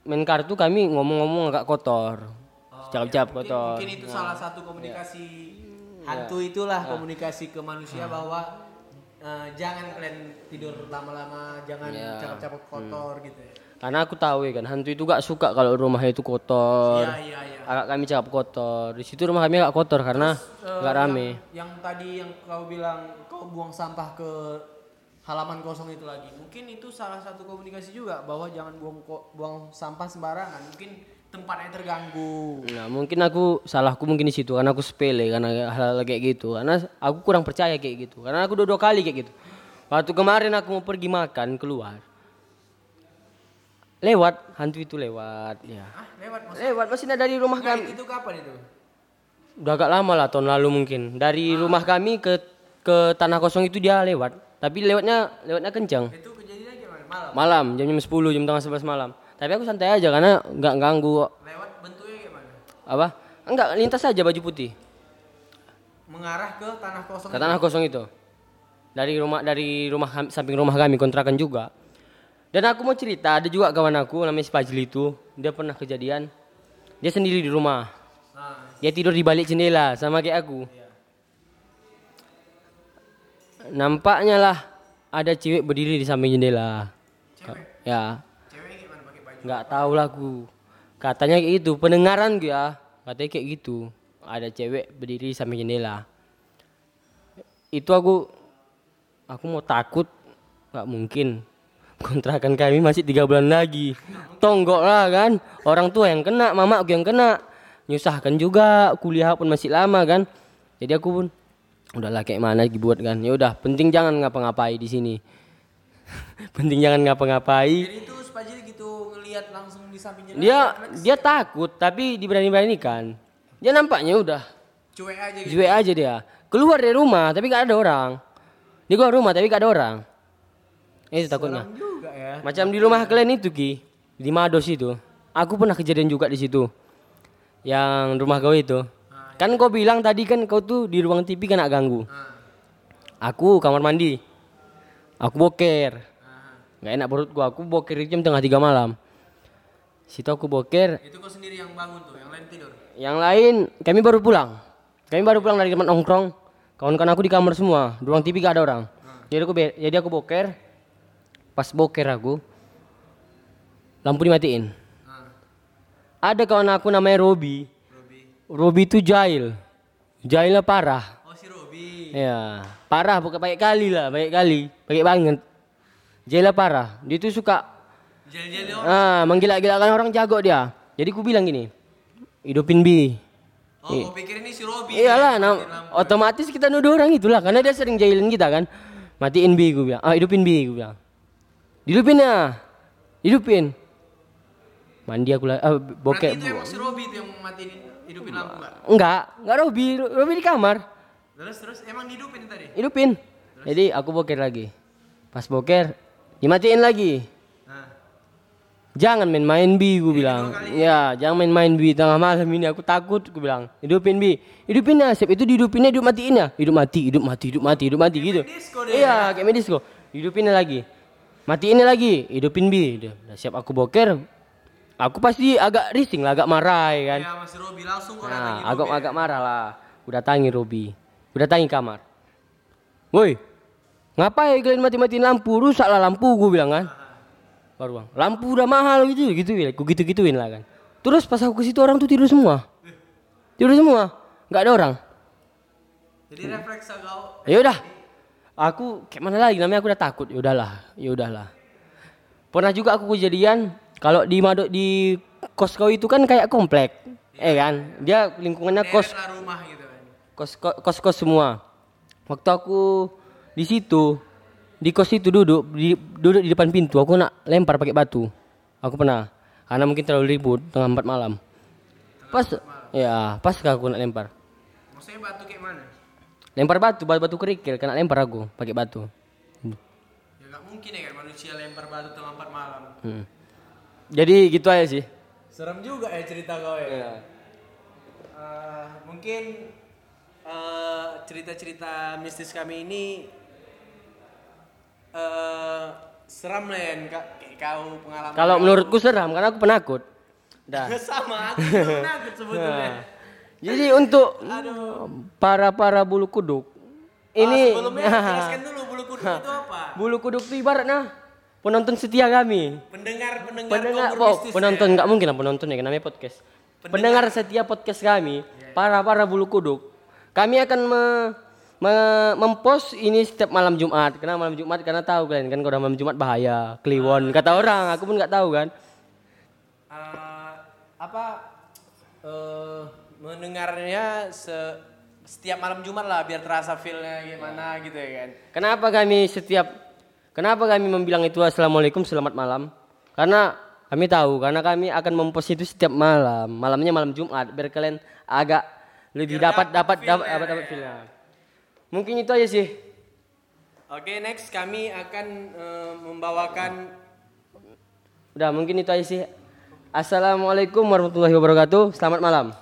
main 0.03 0.23
kartu 0.23 0.53
kami 0.53 0.89
ngomong-ngomong 0.89 1.49
agak 1.49 1.65
kotor. 1.65 2.17
Cap-cap 2.89 3.31
mungkin, 3.31 3.49
kotor. 3.49 3.73
mungkin 3.75 3.91
itu 3.91 4.05
salah 4.05 4.35
satu 4.35 4.61
komunikasi 4.61 5.25
Iya. 5.97 6.05
hantu 6.05 6.37
itulah 6.39 6.81
komunikasi 6.85 7.49
ke 7.49 7.59
manusia 7.59 8.05
bahwa 8.05 8.69
eh, 9.17 9.47
jangan 9.55 9.95
kalian 9.95 10.17
tidur 10.45 10.75
lama-lama, 10.87 11.63
jangan 11.63 11.89
Iya. 11.89 12.19
cakap-cakap 12.19 12.61
kotor 12.67 13.23
gitu 13.23 13.39
ya. 13.39 13.55
Karena 13.83 14.07
aku 14.07 14.15
tahu 14.15 14.47
ya 14.47 14.55
kan, 14.55 14.63
hantu 14.63 14.95
itu 14.95 15.03
gak 15.03 15.19
suka 15.19 15.51
kalau 15.51 15.75
rumahnya 15.75 16.15
itu 16.15 16.23
kotor. 16.23 17.03
Iya, 17.03 17.19
iya, 17.19 17.39
iya. 17.43 17.59
Agak 17.67 17.85
kami 17.91 18.03
cakap 18.07 18.27
kotor. 18.31 18.95
Di 18.95 19.03
situ 19.03 19.27
rumah 19.27 19.43
kami 19.43 19.59
agak 19.59 19.75
kotor 19.75 19.99
karena 20.07 20.39
Eh, 20.63 20.79
nggak 20.79 20.95
rame. 20.95 21.27
Yang, 21.27 21.51
yang 21.51 21.69
tadi 21.83 22.09
yang 22.23 22.31
kau 22.47 22.63
bilang 22.71 23.27
kau 23.27 23.43
buang 23.51 23.75
sampah 23.75 24.15
ke 24.15 24.31
halaman 25.27 25.59
kosong 25.67 25.91
itu 25.91 26.07
lagi. 26.07 26.31
Mungkin 26.31 26.63
itu 26.79 26.87
salah 26.95 27.19
satu 27.19 27.43
komunikasi 27.43 27.91
juga 27.91 28.23
bahwa 28.23 28.47
jangan 28.47 28.71
buang 28.79 29.03
buang 29.35 29.55
sampah 29.75 30.07
sembarangan. 30.07 30.63
Mungkin 30.71 30.89
tempatnya 31.27 31.69
terganggu. 31.75 32.63
Nah, 32.71 32.87
mungkin 32.87 33.19
aku 33.19 33.67
salahku 33.67 34.07
mungkin 34.07 34.31
di 34.31 34.35
situ 34.35 34.55
karena 34.55 34.71
aku 34.71 34.79
sepele 34.79 35.27
karena 35.27 35.75
hal, 35.75 35.99
-hal 35.99 36.07
kayak 36.07 36.39
gitu. 36.39 36.55
Karena 36.55 36.79
aku 37.03 37.19
kurang 37.19 37.43
percaya 37.43 37.75
kayak 37.75 38.07
gitu. 38.07 38.23
Karena 38.23 38.47
aku 38.47 38.55
dua, 38.55 38.63
dua 38.63 38.79
kali 38.79 39.03
kayak 39.03 39.27
gitu. 39.27 39.31
Waktu 39.91 40.15
kemarin 40.15 40.55
aku 40.55 40.79
mau 40.79 40.83
pergi 40.87 41.11
makan 41.11 41.59
keluar. 41.59 42.12
Lewat, 44.03 44.35
hantu 44.53 44.77
itu 44.77 44.95
lewat 44.95 45.63
ya. 45.63 45.87
Ah, 45.89 46.03
lewat 46.19 46.41
mas. 46.43 46.55
Lewat 46.59 46.85
maksudnya 46.91 47.15
dari 47.15 47.39
rumah 47.39 47.57
Nah, 47.57 47.67
kami. 47.71 47.83
itu 47.89 48.03
kapan 48.03 48.33
itu? 48.37 48.51
Udah 49.55 49.73
agak 49.73 49.87
lama 49.87 50.13
lah 50.13 50.27
tahun 50.27 50.49
lalu 50.49 50.67
mungkin. 50.73 51.01
Dari 51.15 51.55
rumah 51.55 51.81
kami 51.81 52.19
ke 52.19 52.35
ke 52.81 52.97
tanah 53.15 53.39
kosong 53.39 53.63
itu 53.63 53.79
dia 53.79 54.03
lewat. 54.03 54.35
Tapi 54.59 54.83
lewatnya 54.83 55.31
lewatnya 55.41 55.71
kencang. 55.71 56.11
Itu 56.11 56.35
kejadiannya 56.35 56.75
gimana? 56.77 57.03
Malam. 57.07 57.31
Malam 57.31 57.65
jam 57.73 57.85
jam 57.87 57.95
10 57.97 58.11
jam 58.29 58.43
tengah 58.43 58.59
11 58.61 58.83
malam. 58.83 59.09
Tapi 59.33 59.51
aku 59.51 59.63
santai 59.63 59.87
aja 59.89 60.07
karena 60.09 60.39
nggak 60.41 60.73
ganggu 60.77 61.23
Lewat 61.39 61.69
bentuknya 61.79 62.17
gimana? 62.21 62.47
apa? 62.83 63.07
Enggak 63.43 63.67
lintas 63.73 64.03
aja 64.03 64.19
baju 64.19 64.39
putih 64.41 64.71
Mengarah 66.05 66.55
ke 66.55 66.67
tanah 66.77 67.03
kosong. 67.03 67.29
ke 67.31 67.37
tanah 67.37 67.57
kosong 67.57 67.83
itu. 67.83 68.03
Dari 68.91 69.15
rumah 69.15 69.39
dari 69.41 69.87
rumah 69.87 70.09
samping 70.27 70.53
rumah 70.53 70.73
kami 70.73 70.95
kontrakan 70.95 71.33
juga. 71.33 71.71
Dan 72.53 72.69
aku 72.69 72.85
mau 72.85 72.93
cerita 72.93 73.41
ada 73.41 73.49
juga 73.49 73.73
kawan 73.73 74.05
aku 74.05 74.21
namanya 74.29 74.45
si 74.45 74.53
Fajli 74.53 74.85
itu 74.85 75.17
dia 75.33 75.49
pernah 75.49 75.73
kejadian 75.73 76.29
dia 77.01 77.09
sendiri 77.09 77.41
di 77.41 77.49
rumah. 77.49 77.89
Nah, 78.37 78.77
Dia 78.77 78.93
tidur 78.93 79.09
di 79.09 79.25
balik 79.25 79.49
jendela 79.49 79.97
sama 79.97 80.21
kayak 80.21 80.45
aku. 80.45 80.69
Nampaknya 83.73 84.37
lah 84.37 84.57
ada 85.09 85.33
cewek 85.33 85.65
berdiri 85.65 85.97
di 85.97 86.05
samping 86.05 86.37
jendela. 86.37 86.93
cewek. 87.41 87.65
Ya, 87.83 88.21
Cewek 88.53 88.85
gimana 88.85 89.01
pakai 89.01 89.21
baju? 89.25 89.39
nggak 89.43 89.63
tahu 89.67 89.89
lah 89.97 90.05
aku. 90.07 90.31
Katanya 91.01 91.35
kayak 91.41 91.53
gitu, 91.59 91.71
pendengaran 91.75 92.39
gue 92.39 92.53
ya. 92.53 92.77
Katanya 93.03 93.29
kayak 93.33 93.45
gitu. 93.59 93.77
Ada 94.23 94.47
cewek 94.53 94.93
berdiri 94.95 95.31
di 95.31 95.35
samping 95.35 95.65
jendela. 95.65 96.05
Itu 97.73 97.91
aku 97.91 98.29
aku 99.27 99.43
mau 99.49 99.63
takut 99.65 100.05
nggak 100.71 100.87
mungkin. 100.87 101.27
Kontrakan 102.03 102.59
kami 102.59 102.83
masih 102.83 103.07
tiga 103.07 103.23
bulan 103.23 103.47
lagi. 103.47 103.95
Tonggok 104.43 104.83
lah 104.83 105.07
kan. 105.07 105.31
Orang 105.63 105.89
tua 105.95 106.11
yang 106.11 106.21
kena, 106.21 106.51
mama 106.51 106.83
aku 106.83 106.91
yang 106.91 107.07
kena. 107.07 107.39
Nyusahkan 107.87 108.35
juga, 108.35 108.91
kuliah 108.99 109.33
pun 109.39 109.47
masih 109.47 109.71
lama 109.71 110.03
kan. 110.03 110.27
Jadi 110.83 110.91
aku 110.91 111.09
pun 111.09 111.25
udahlah 111.95 112.27
kayak 112.27 112.43
mana 112.43 112.67
lagi 112.67 112.75
buat 112.75 112.99
kan. 112.99 113.23
Ya 113.23 113.31
udah, 113.31 113.55
penting 113.55 113.87
jangan 113.89 114.19
ngapa-ngapai 114.19 114.75
di 114.75 114.87
sini. 114.91 115.15
penting 116.57 116.83
jangan 116.83 116.99
ngapa-ngapai. 117.07 117.71
Jadi 117.87 117.97
itu 118.03 118.15
Spajil 118.27 118.59
gitu 118.67 119.15
ngelihat 119.15 119.49
langsung 119.55 119.87
di. 119.87 120.35
Dia 120.35 120.75
dia 120.99 121.15
takut 121.15 121.71
tapi 121.79 122.19
diberani-beranikan. 122.19 123.15
Dia 123.63 123.71
nampaknya 123.71 124.19
udah 124.19 124.43
Cuek 124.93 125.17
aja 125.17 125.39
gitu. 125.41 125.57
cuek 125.57 125.71
aja 125.73 125.91
dia. 125.95 126.15
Keluar 126.53 126.77
dari 126.77 126.93
rumah 126.93 127.33
tapi 127.33 127.49
gak 127.49 127.65
ada 127.65 127.73
orang. 127.73 128.09
Dia 128.85 128.95
keluar 128.99 129.13
rumah 129.13 129.31
tapi 129.33 129.49
gak 129.49 129.61
ada 129.65 129.69
orang. 129.69 129.95
Itu 131.13 131.29
takutnya. 131.29 131.69
Juga 131.77 132.09
ya. 132.09 132.41
Macam 132.41 132.73
di 132.73 132.81
rumah 132.81 133.05
kalian 133.05 133.37
itu 133.37 133.53
Ki, 133.53 133.77
di 134.17 134.29
Mados 134.33 134.65
itu. 134.65 134.97
Aku 135.29 135.61
pernah 135.61 135.77
kejadian 135.77 136.09
juga 136.09 136.25
di 136.25 136.37
situ. 136.41 136.65
Yang 137.61 138.17
rumah 138.17 138.41
kau 138.41 138.57
itu. 138.57 138.81
Kan 139.37 139.53
kau 139.61 139.69
bilang 139.69 140.01
tadi 140.01 140.25
kan 140.25 140.41
kau 140.49 140.65
tuh 140.65 140.89
di 140.89 141.05
ruang 141.05 141.21
TV 141.21 141.45
kena 141.45 141.69
ganggu. 141.69 142.09
Aku 143.21 143.61
kamar 143.61 143.85
mandi. 143.85 144.17
Aku 145.21 145.37
boker. 145.37 146.01
Gak 146.81 146.93
enak 146.97 147.07
perut 147.07 147.29
gua. 147.29 147.53
Aku 147.53 147.61
boker 147.61 147.95
jam 148.09 148.25
tengah 148.25 148.41
tiga 148.41 148.57
malam. 148.57 148.97
Situ 150.09 150.27
aku 150.27 150.49
boker. 150.49 150.97
Itu 151.01 151.21
kau 151.21 151.29
sendiri 151.29 151.61
yang 151.61 151.71
bangun 151.77 152.01
tuh, 152.09 152.17
yang 152.17 152.29
lain 152.33 152.43
tidur. 152.49 152.71
Yang 152.97 153.17
lain 153.21 153.53
kami 153.85 153.99
baru 154.01 154.19
pulang. 154.19 154.49
Kami 155.13 155.21
baru 155.21 155.39
pulang 155.45 155.61
dari 155.61 155.69
tempat 155.69 155.87
nongkrong. 155.93 156.25
Kawan-kawan 156.77 157.11
aku 157.13 157.21
di 157.21 157.31
kamar 157.31 157.53
semua. 157.53 158.01
Ruang 158.01 158.25
TV 158.25 158.41
gak 158.41 158.57
ada 158.57 158.61
orang. 158.65 158.81
Jadi 159.29 159.41
aku 159.45 159.53
jadi 159.55 159.95
aku 160.01 160.09
boker. 160.09 160.62
Pas 161.53 161.69
boker 161.69 162.07
aku 162.09 162.41
lampu 164.01 164.25
dimatiin. 164.25 164.73
Ada 166.23 166.47
kawan 166.47 166.71
aku 166.73 166.87
namanya 166.89 167.21
Robi. 167.21 167.67
Robi. 168.47 168.81
Itu 168.87 169.03
jahil. 169.03 169.53
Jahilnya 170.23 170.63
parah. 170.63 171.19
Oh 171.27 171.35
si 171.35 171.45
Robi. 171.51 172.15
Ya, 172.15 172.63
parah 172.87 173.19
bukan 173.19 173.41
baik 173.41 173.59
kali 173.59 173.91
lah, 173.91 174.07
baik 174.07 174.31
kali, 174.31 174.71
baik 174.87 175.03
banget. 175.03 175.37
Jahilnya 176.23 176.55
parah. 176.55 176.95
Dia 177.03 177.19
tuh 177.19 177.33
suka 177.33 177.67
Jadi-jadi 178.31 178.71
ah 178.81 179.27
menggila-gilakan 179.27 179.89
orang 179.91 180.09
jago 180.15 180.39
dia. 180.39 180.71
Jadi 180.95 181.09
ku 181.11 181.19
bilang 181.21 181.43
gini, 181.43 181.67
hidupin 182.45 182.81
bi. 182.81 183.19
Oh, 183.83 183.91
kau 183.91 184.15
pikir 184.15 184.39
ini 184.39 184.55
si 184.55 184.63
Robi. 184.63 184.95
Iyalah, 184.95 185.35
nah, 185.43 185.59
otomatis 185.91 186.47
kita 186.47 186.71
nuduh 186.71 186.95
orang 186.95 187.11
itulah 187.11 187.43
karena 187.43 187.59
dia 187.59 187.75
sering 187.75 187.99
jahilin 187.99 188.31
kita 188.31 188.47
kan. 188.47 188.63
Matiin 189.19 189.59
bi 189.59 189.75
gue 189.75 189.83
bilang. 189.91 189.99
Ah, 189.99 190.15
hidupin 190.15 190.39
bi 190.39 190.63
gue 190.63 190.79
bilang. 190.79 190.95
Hidupin 191.83 192.15
ya. 192.19 192.59
Hidupin. 193.23 193.75
Mandi 195.03 195.35
aku 195.35 195.45
lah, 195.51 195.59
ah, 195.59 195.75
Berarti 195.75 195.99
bokeh. 195.99 196.31
itu 196.39 196.45
emang 196.47 196.63
si 196.63 196.75
Robi 196.79 197.03
itu 197.11 197.15
yang 197.19 197.27
matiin 197.43 197.69
hidupin 198.07 198.31
lampu 198.31 198.55
enggak? 198.55 198.73
Enggak, 198.87 199.21
enggak 199.43 199.57
Robi, 199.59 199.85
Robi 199.99 200.31
di 200.39 200.43
kamar. 200.43 200.75
Terus 201.35 201.57
terus 201.59 201.79
emang 201.83 202.07
hidupin 202.07 202.47
tadi. 202.47 202.71
Hidupin. 202.71 203.09
Jadi 203.67 203.91
aku 203.91 204.09
boker 204.15 204.39
lagi. 204.39 204.71
Pas 205.27 205.43
boker, 205.43 205.91
dimatiin 206.39 206.79
lagi. 206.79 207.27
Nah, 207.67 207.91
Jangan 208.95 209.27
main-main 209.27 209.75
bi, 209.75 209.99
gue 209.99 210.13
bilang. 210.23 210.55
Ya, 210.71 211.19
jangan 211.19 211.43
main-main 211.43 211.75
bi 211.75 211.91
tengah 211.91 212.15
malam 212.15 212.47
ini. 212.47 212.69
Aku 212.71 212.79
takut, 212.79 213.27
gue 213.27 213.41
bilang. 213.43 213.67
Hidupin 213.83 214.21
bi, 214.23 214.39
hidupin 214.69 215.03
ya. 215.03 215.11
Sip 215.17 215.27
itu 215.27 215.43
dihidupinnya, 215.43 215.91
hidup 215.91 216.05
matiin 216.05 216.39
ya. 216.39 216.47
Hidup 216.55 216.75
mati, 216.79 217.11
hidup 217.11 217.23
mati, 217.27 217.45
hidup 217.51 217.63
mati, 217.65 217.83
hidup 217.91 217.99
mati 217.99 218.17
gitu. 218.23 218.41
disco 218.47 218.87
deh. 218.87 219.03
Iya, 219.03 219.35
kayak 219.35 219.45
medis 219.47 219.65
kok. 219.67 219.83
Hidupinnya 220.13 220.53
lagi, 220.53 220.85
matiinnya 221.45 221.85
lagi, 221.85 222.27
hidupin 222.27 222.67
bi. 222.67 222.99
Udah, 222.99 223.35
siap 223.35 223.53
aku 223.53 223.71
boker. 223.71 224.19
Aku 224.93 225.17
pasti 225.17 225.57
agak 225.57 225.91
rising 225.91 226.21
lah, 226.21 226.37
agak 226.37 226.45
marah 226.45 226.93
ya 226.93 227.03
kan. 227.17 227.21
ya 227.25 227.33
masih 227.41 227.57
Robi 227.59 227.81
langsung 227.83 228.15
Nah, 228.21 228.61
agak 228.61 228.87
Robi. 228.87 228.97
agak 229.01 229.13
marah 229.13 229.41
lah. 229.41 229.67
Udah 230.05 230.21
tangi 230.21 230.53
Robi. 230.53 230.93
Udah 231.33 231.47
tangi 231.49 231.65
kamar. 231.65 231.97
Woi, 233.09 233.35
ngapain 234.13 234.61
kalian 234.61 234.81
mati-matiin 234.81 235.21
lampu? 235.25 235.57
Rusak 235.57 235.85
lah 235.89 235.97
lampu, 235.97 236.37
gue 236.37 236.49
bilang 236.53 236.69
kan. 236.69 236.85
Baru 237.73 237.99
bang, 237.99 238.07
lampu 238.13 238.53
udah 238.53 238.69
mahal 238.69 239.09
gitu, 239.09 239.33
gitu 239.33 239.51
ya. 239.57 239.73
Gue 239.73 239.85
gitu 239.91 240.05
gituin 240.05 240.37
lah 240.37 240.49
kan. 240.49 240.61
Terus 241.03 241.25
pas 241.25 241.41
aku 241.41 241.59
ke 241.59 241.67
situ 241.67 241.81
orang 241.81 241.97
tuh 241.97 242.07
tidur 242.07 242.29
semua. 242.29 242.63
Tidur 243.57 243.73
semua, 243.73 244.13
nggak 244.47 244.61
ada 244.61 244.71
orang. 244.71 244.93
Jadi 246.29 246.49
refleks 246.49 246.89
kau. 246.89 247.43
Ya 247.45 247.57
udah, 247.61 247.77
aku 248.53 249.05
kayak 249.09 249.23
mana 249.23 249.37
lagi? 249.37 249.57
Namanya 249.57 249.79
aku 249.81 249.89
udah 249.89 250.01
takut. 250.01 250.27
Ya 250.29 250.37
udahlah, 250.39 250.71
ya 250.97 251.09
udahlah. 251.13 251.47
Pernah 252.53 252.71
juga 252.73 252.93
aku 252.93 253.17
kejadian 253.17 253.73
kalau 253.97 254.29
di 254.29 254.37
Mado 254.41 254.69
di 254.69 255.17
kos 255.57 255.73
kau 255.73 255.89
itu 255.89 256.05
kan 256.05 256.21
kayak 256.25 256.49
komplek. 256.49 256.93
Eh 257.33 257.57
kan, 257.57 257.97
dia 258.05 258.29
lingkungannya 258.37 258.85
kos 258.93 259.09
Deret 259.09 259.33
rumah 259.33 259.57
gitu 259.65 259.83
kan. 259.89 260.01
kos 260.37 260.51
ko- 260.57 260.77
kos 260.85 260.97
kos 261.01 261.17
semua. 261.17 261.65
Waktu 262.29 262.49
aku 262.53 263.09
di 263.57 263.65
situ 263.65 264.21
di 264.77 264.93
kos 264.93 265.09
itu 265.11 265.33
duduk 265.33 265.65
di, 265.73 265.97
duduk 265.97 266.45
di 266.45 266.49
depan 266.53 266.69
pintu 266.69 267.01
aku 267.01 267.17
nak 267.17 267.41
lempar 267.49 267.81
pakai 267.81 267.95
batu. 267.95 268.29
Aku 268.85 268.93
pernah 268.99 269.33
karena 269.65 269.85
mungkin 269.89 270.05
terlalu 270.05 270.37
ribut 270.37 270.59
tengah 270.69 270.93
empat 270.93 271.05
malam. 271.07 271.31
Pas 272.29 272.45
ya 272.93 273.41
pas 273.41 273.55
aku 273.57 273.89
nak 273.89 273.97
lempar. 273.97 274.25
Maksudnya 274.93 275.19
batu 275.25 275.43
kayak 275.49 275.61
mana? 275.63 275.83
Lempar 276.53 276.77
batu, 276.77 277.01
batu, 277.01 277.17
batu 277.17 277.37
kerikil, 277.41 277.81
kena 277.81 277.97
lempar 277.97 278.21
aku 278.21 278.45
pakai 278.53 278.77
batu. 278.77 279.09
Ya 279.65 280.45
nggak 280.53 280.63
mungkin 280.69 280.91
ya 280.93 281.01
kan 281.09 281.13
manusia 281.25 281.51
lempar 281.57 281.89
batu 281.89 282.13
tengah 282.13 282.31
empat 282.37 282.49
malam. 282.53 282.83
Hmm. 283.01 283.23
Jadi 284.13 284.53
gitu 284.53 284.69
aja 284.69 284.85
sih. 284.85 285.03
Serem 285.49 285.81
juga 285.81 286.13
ya 286.13 286.21
cerita 286.21 286.53
kau 286.61 286.77
ya. 286.77 286.85
Iya. 286.85 287.11
Eh, 288.37 288.87
mungkin 289.09 289.43
eh, 290.45 291.07
cerita-cerita 291.25 292.21
mistis 292.21 292.53
kami 292.53 292.85
ini 292.85 293.03
eh 295.13 295.85
seram 296.25 296.65
lah 296.69 296.81
ya 296.81 296.93
kak 297.09 297.25
kayak 297.41 297.57
kau 297.57 297.97
pengalaman. 298.05 298.37
Kalau 298.37 298.55
menurutku 298.61 298.97
seram 299.01 299.33
karena 299.33 299.49
aku 299.49 299.57
penakut. 299.57 300.01
Dah. 300.69 300.85
sama 301.01 301.57
aku 301.57 301.65
penakut 301.65 302.33
sebetulnya. 302.37 303.01
Nah, 303.63 303.71
jadi 303.71 303.95
untuk 303.95 304.43
para 305.39 305.71
para 305.71 306.03
bulu 306.03 306.27
kuduk 306.27 306.67
ini 307.31 307.71
Ah, 307.71 307.79
sebelumnya 307.79 308.03
jelaskan 308.11 308.59
dulu 308.61 308.81
bulu 308.85 309.03
kuduk 309.07 309.23
itu 309.23 309.49
apa? 309.49 309.79
bulu 309.95 310.15
kuduk 310.19 310.43
itu 310.43 310.55
ibaratnya 310.59 310.99
penonton 311.59 311.95
setia 311.95 312.27
kami. 312.27 312.75
Pendengar 312.91 313.47
pendengar, 313.47 313.71
Pendengar, 313.71 314.07
kompor 314.11 314.27
oh, 314.27 314.51
penonton 314.51 314.83
ya. 314.85 314.93
nggak 314.93 315.07
mungkin 315.07 315.27
lah 315.31 315.37
penonton 315.39 315.65
ya, 315.65 315.79
namanya 315.79 316.03
podcast. 316.03 316.43
Pendengar 316.83 317.23
setia 317.31 317.63
podcast 317.63 318.03
kami, 318.03 318.43
para 318.75 318.99
para 318.99 319.23
bulu 319.23 319.47
kuduk. 319.47 319.79
Kami 320.35 320.59
akan 320.59 320.79
me, 320.83 321.03
me- 321.79 322.35
mempost 322.35 322.91
ini 322.91 323.23
setiap 323.23 323.47
malam 323.47 323.79
Jumat. 323.79 324.19
Karena 324.19 324.35
malam 324.35 324.59
Jumat 324.59 324.83
karena 324.83 324.99
tahu 324.99 325.23
kalian 325.25 325.47
kan 325.47 325.63
kalau 325.63 325.79
malam 325.79 325.95
Jumat 325.95 326.19
bahaya, 326.19 326.75
kliwon. 326.83 327.31
Kata 327.31 327.55
orang, 327.55 327.95
aku 327.95 328.03
pun 328.03 328.19
nggak 328.19 328.33
tahu 328.35 328.47
kan. 328.51 328.67
Eh, 329.87 330.51
apa 330.99 331.23
eh 332.19 332.83
mendengarnya 333.23 334.35
se- 334.35 334.83
setiap 335.23 335.55
malam 335.63 335.79
Jumat 335.79 336.03
lah 336.03 336.27
biar 336.27 336.43
terasa 336.43 336.75
feelnya 336.75 337.23
gimana 337.23 337.79
gitu 337.79 337.95
ya 337.95 338.27
kan. 338.27 338.29
Kenapa 338.51 338.91
kami 338.91 339.31
setiap 339.31 339.71
kenapa 340.35 340.67
kami 340.67 340.91
membilang 340.91 341.23
itu 341.23 341.39
assalamualaikum 341.39 342.03
selamat 342.03 342.35
malam? 342.35 342.67
Karena 343.15 343.55
kami 343.87 344.11
tahu 344.11 344.43
karena 344.43 344.59
kami 344.59 344.91
akan 344.91 345.13
mempost 345.15 345.55
itu 345.55 345.63
setiap 345.63 345.95
malam. 345.95 346.51
Malamnya 346.51 346.91
malam 346.91 347.15
Jumat 347.15 347.47
biar 347.55 347.71
kalian 347.71 348.03
agak 348.27 348.67
lebih 349.15 349.39
Biar 349.39 349.55
dapat 349.55 349.67
dapat 349.71 349.97
dapat 350.03 350.27
dapat 350.27 350.47
dapat 350.51 350.63
ya. 350.63 350.67
feel-nya. 350.67 350.95
Mungkin 351.95 352.13
itu 352.19 352.31
aja 352.35 352.47
sih. 352.49 352.67
Oke 353.87 354.19
next 354.19 354.51
kami 354.51 354.91
akan 354.91 355.25
eh, 355.55 355.93
membawakan 355.95 356.71
Udah 358.33 358.49
mungkin 358.49 358.81
itu 358.81 358.89
aja 358.91 359.05
sih. 359.05 359.21
Assalamualaikum 359.93 360.81
warahmatullahi 360.89 361.37
wabarakatuh. 361.37 361.93
Selamat 361.93 362.19
malam. 362.19 362.57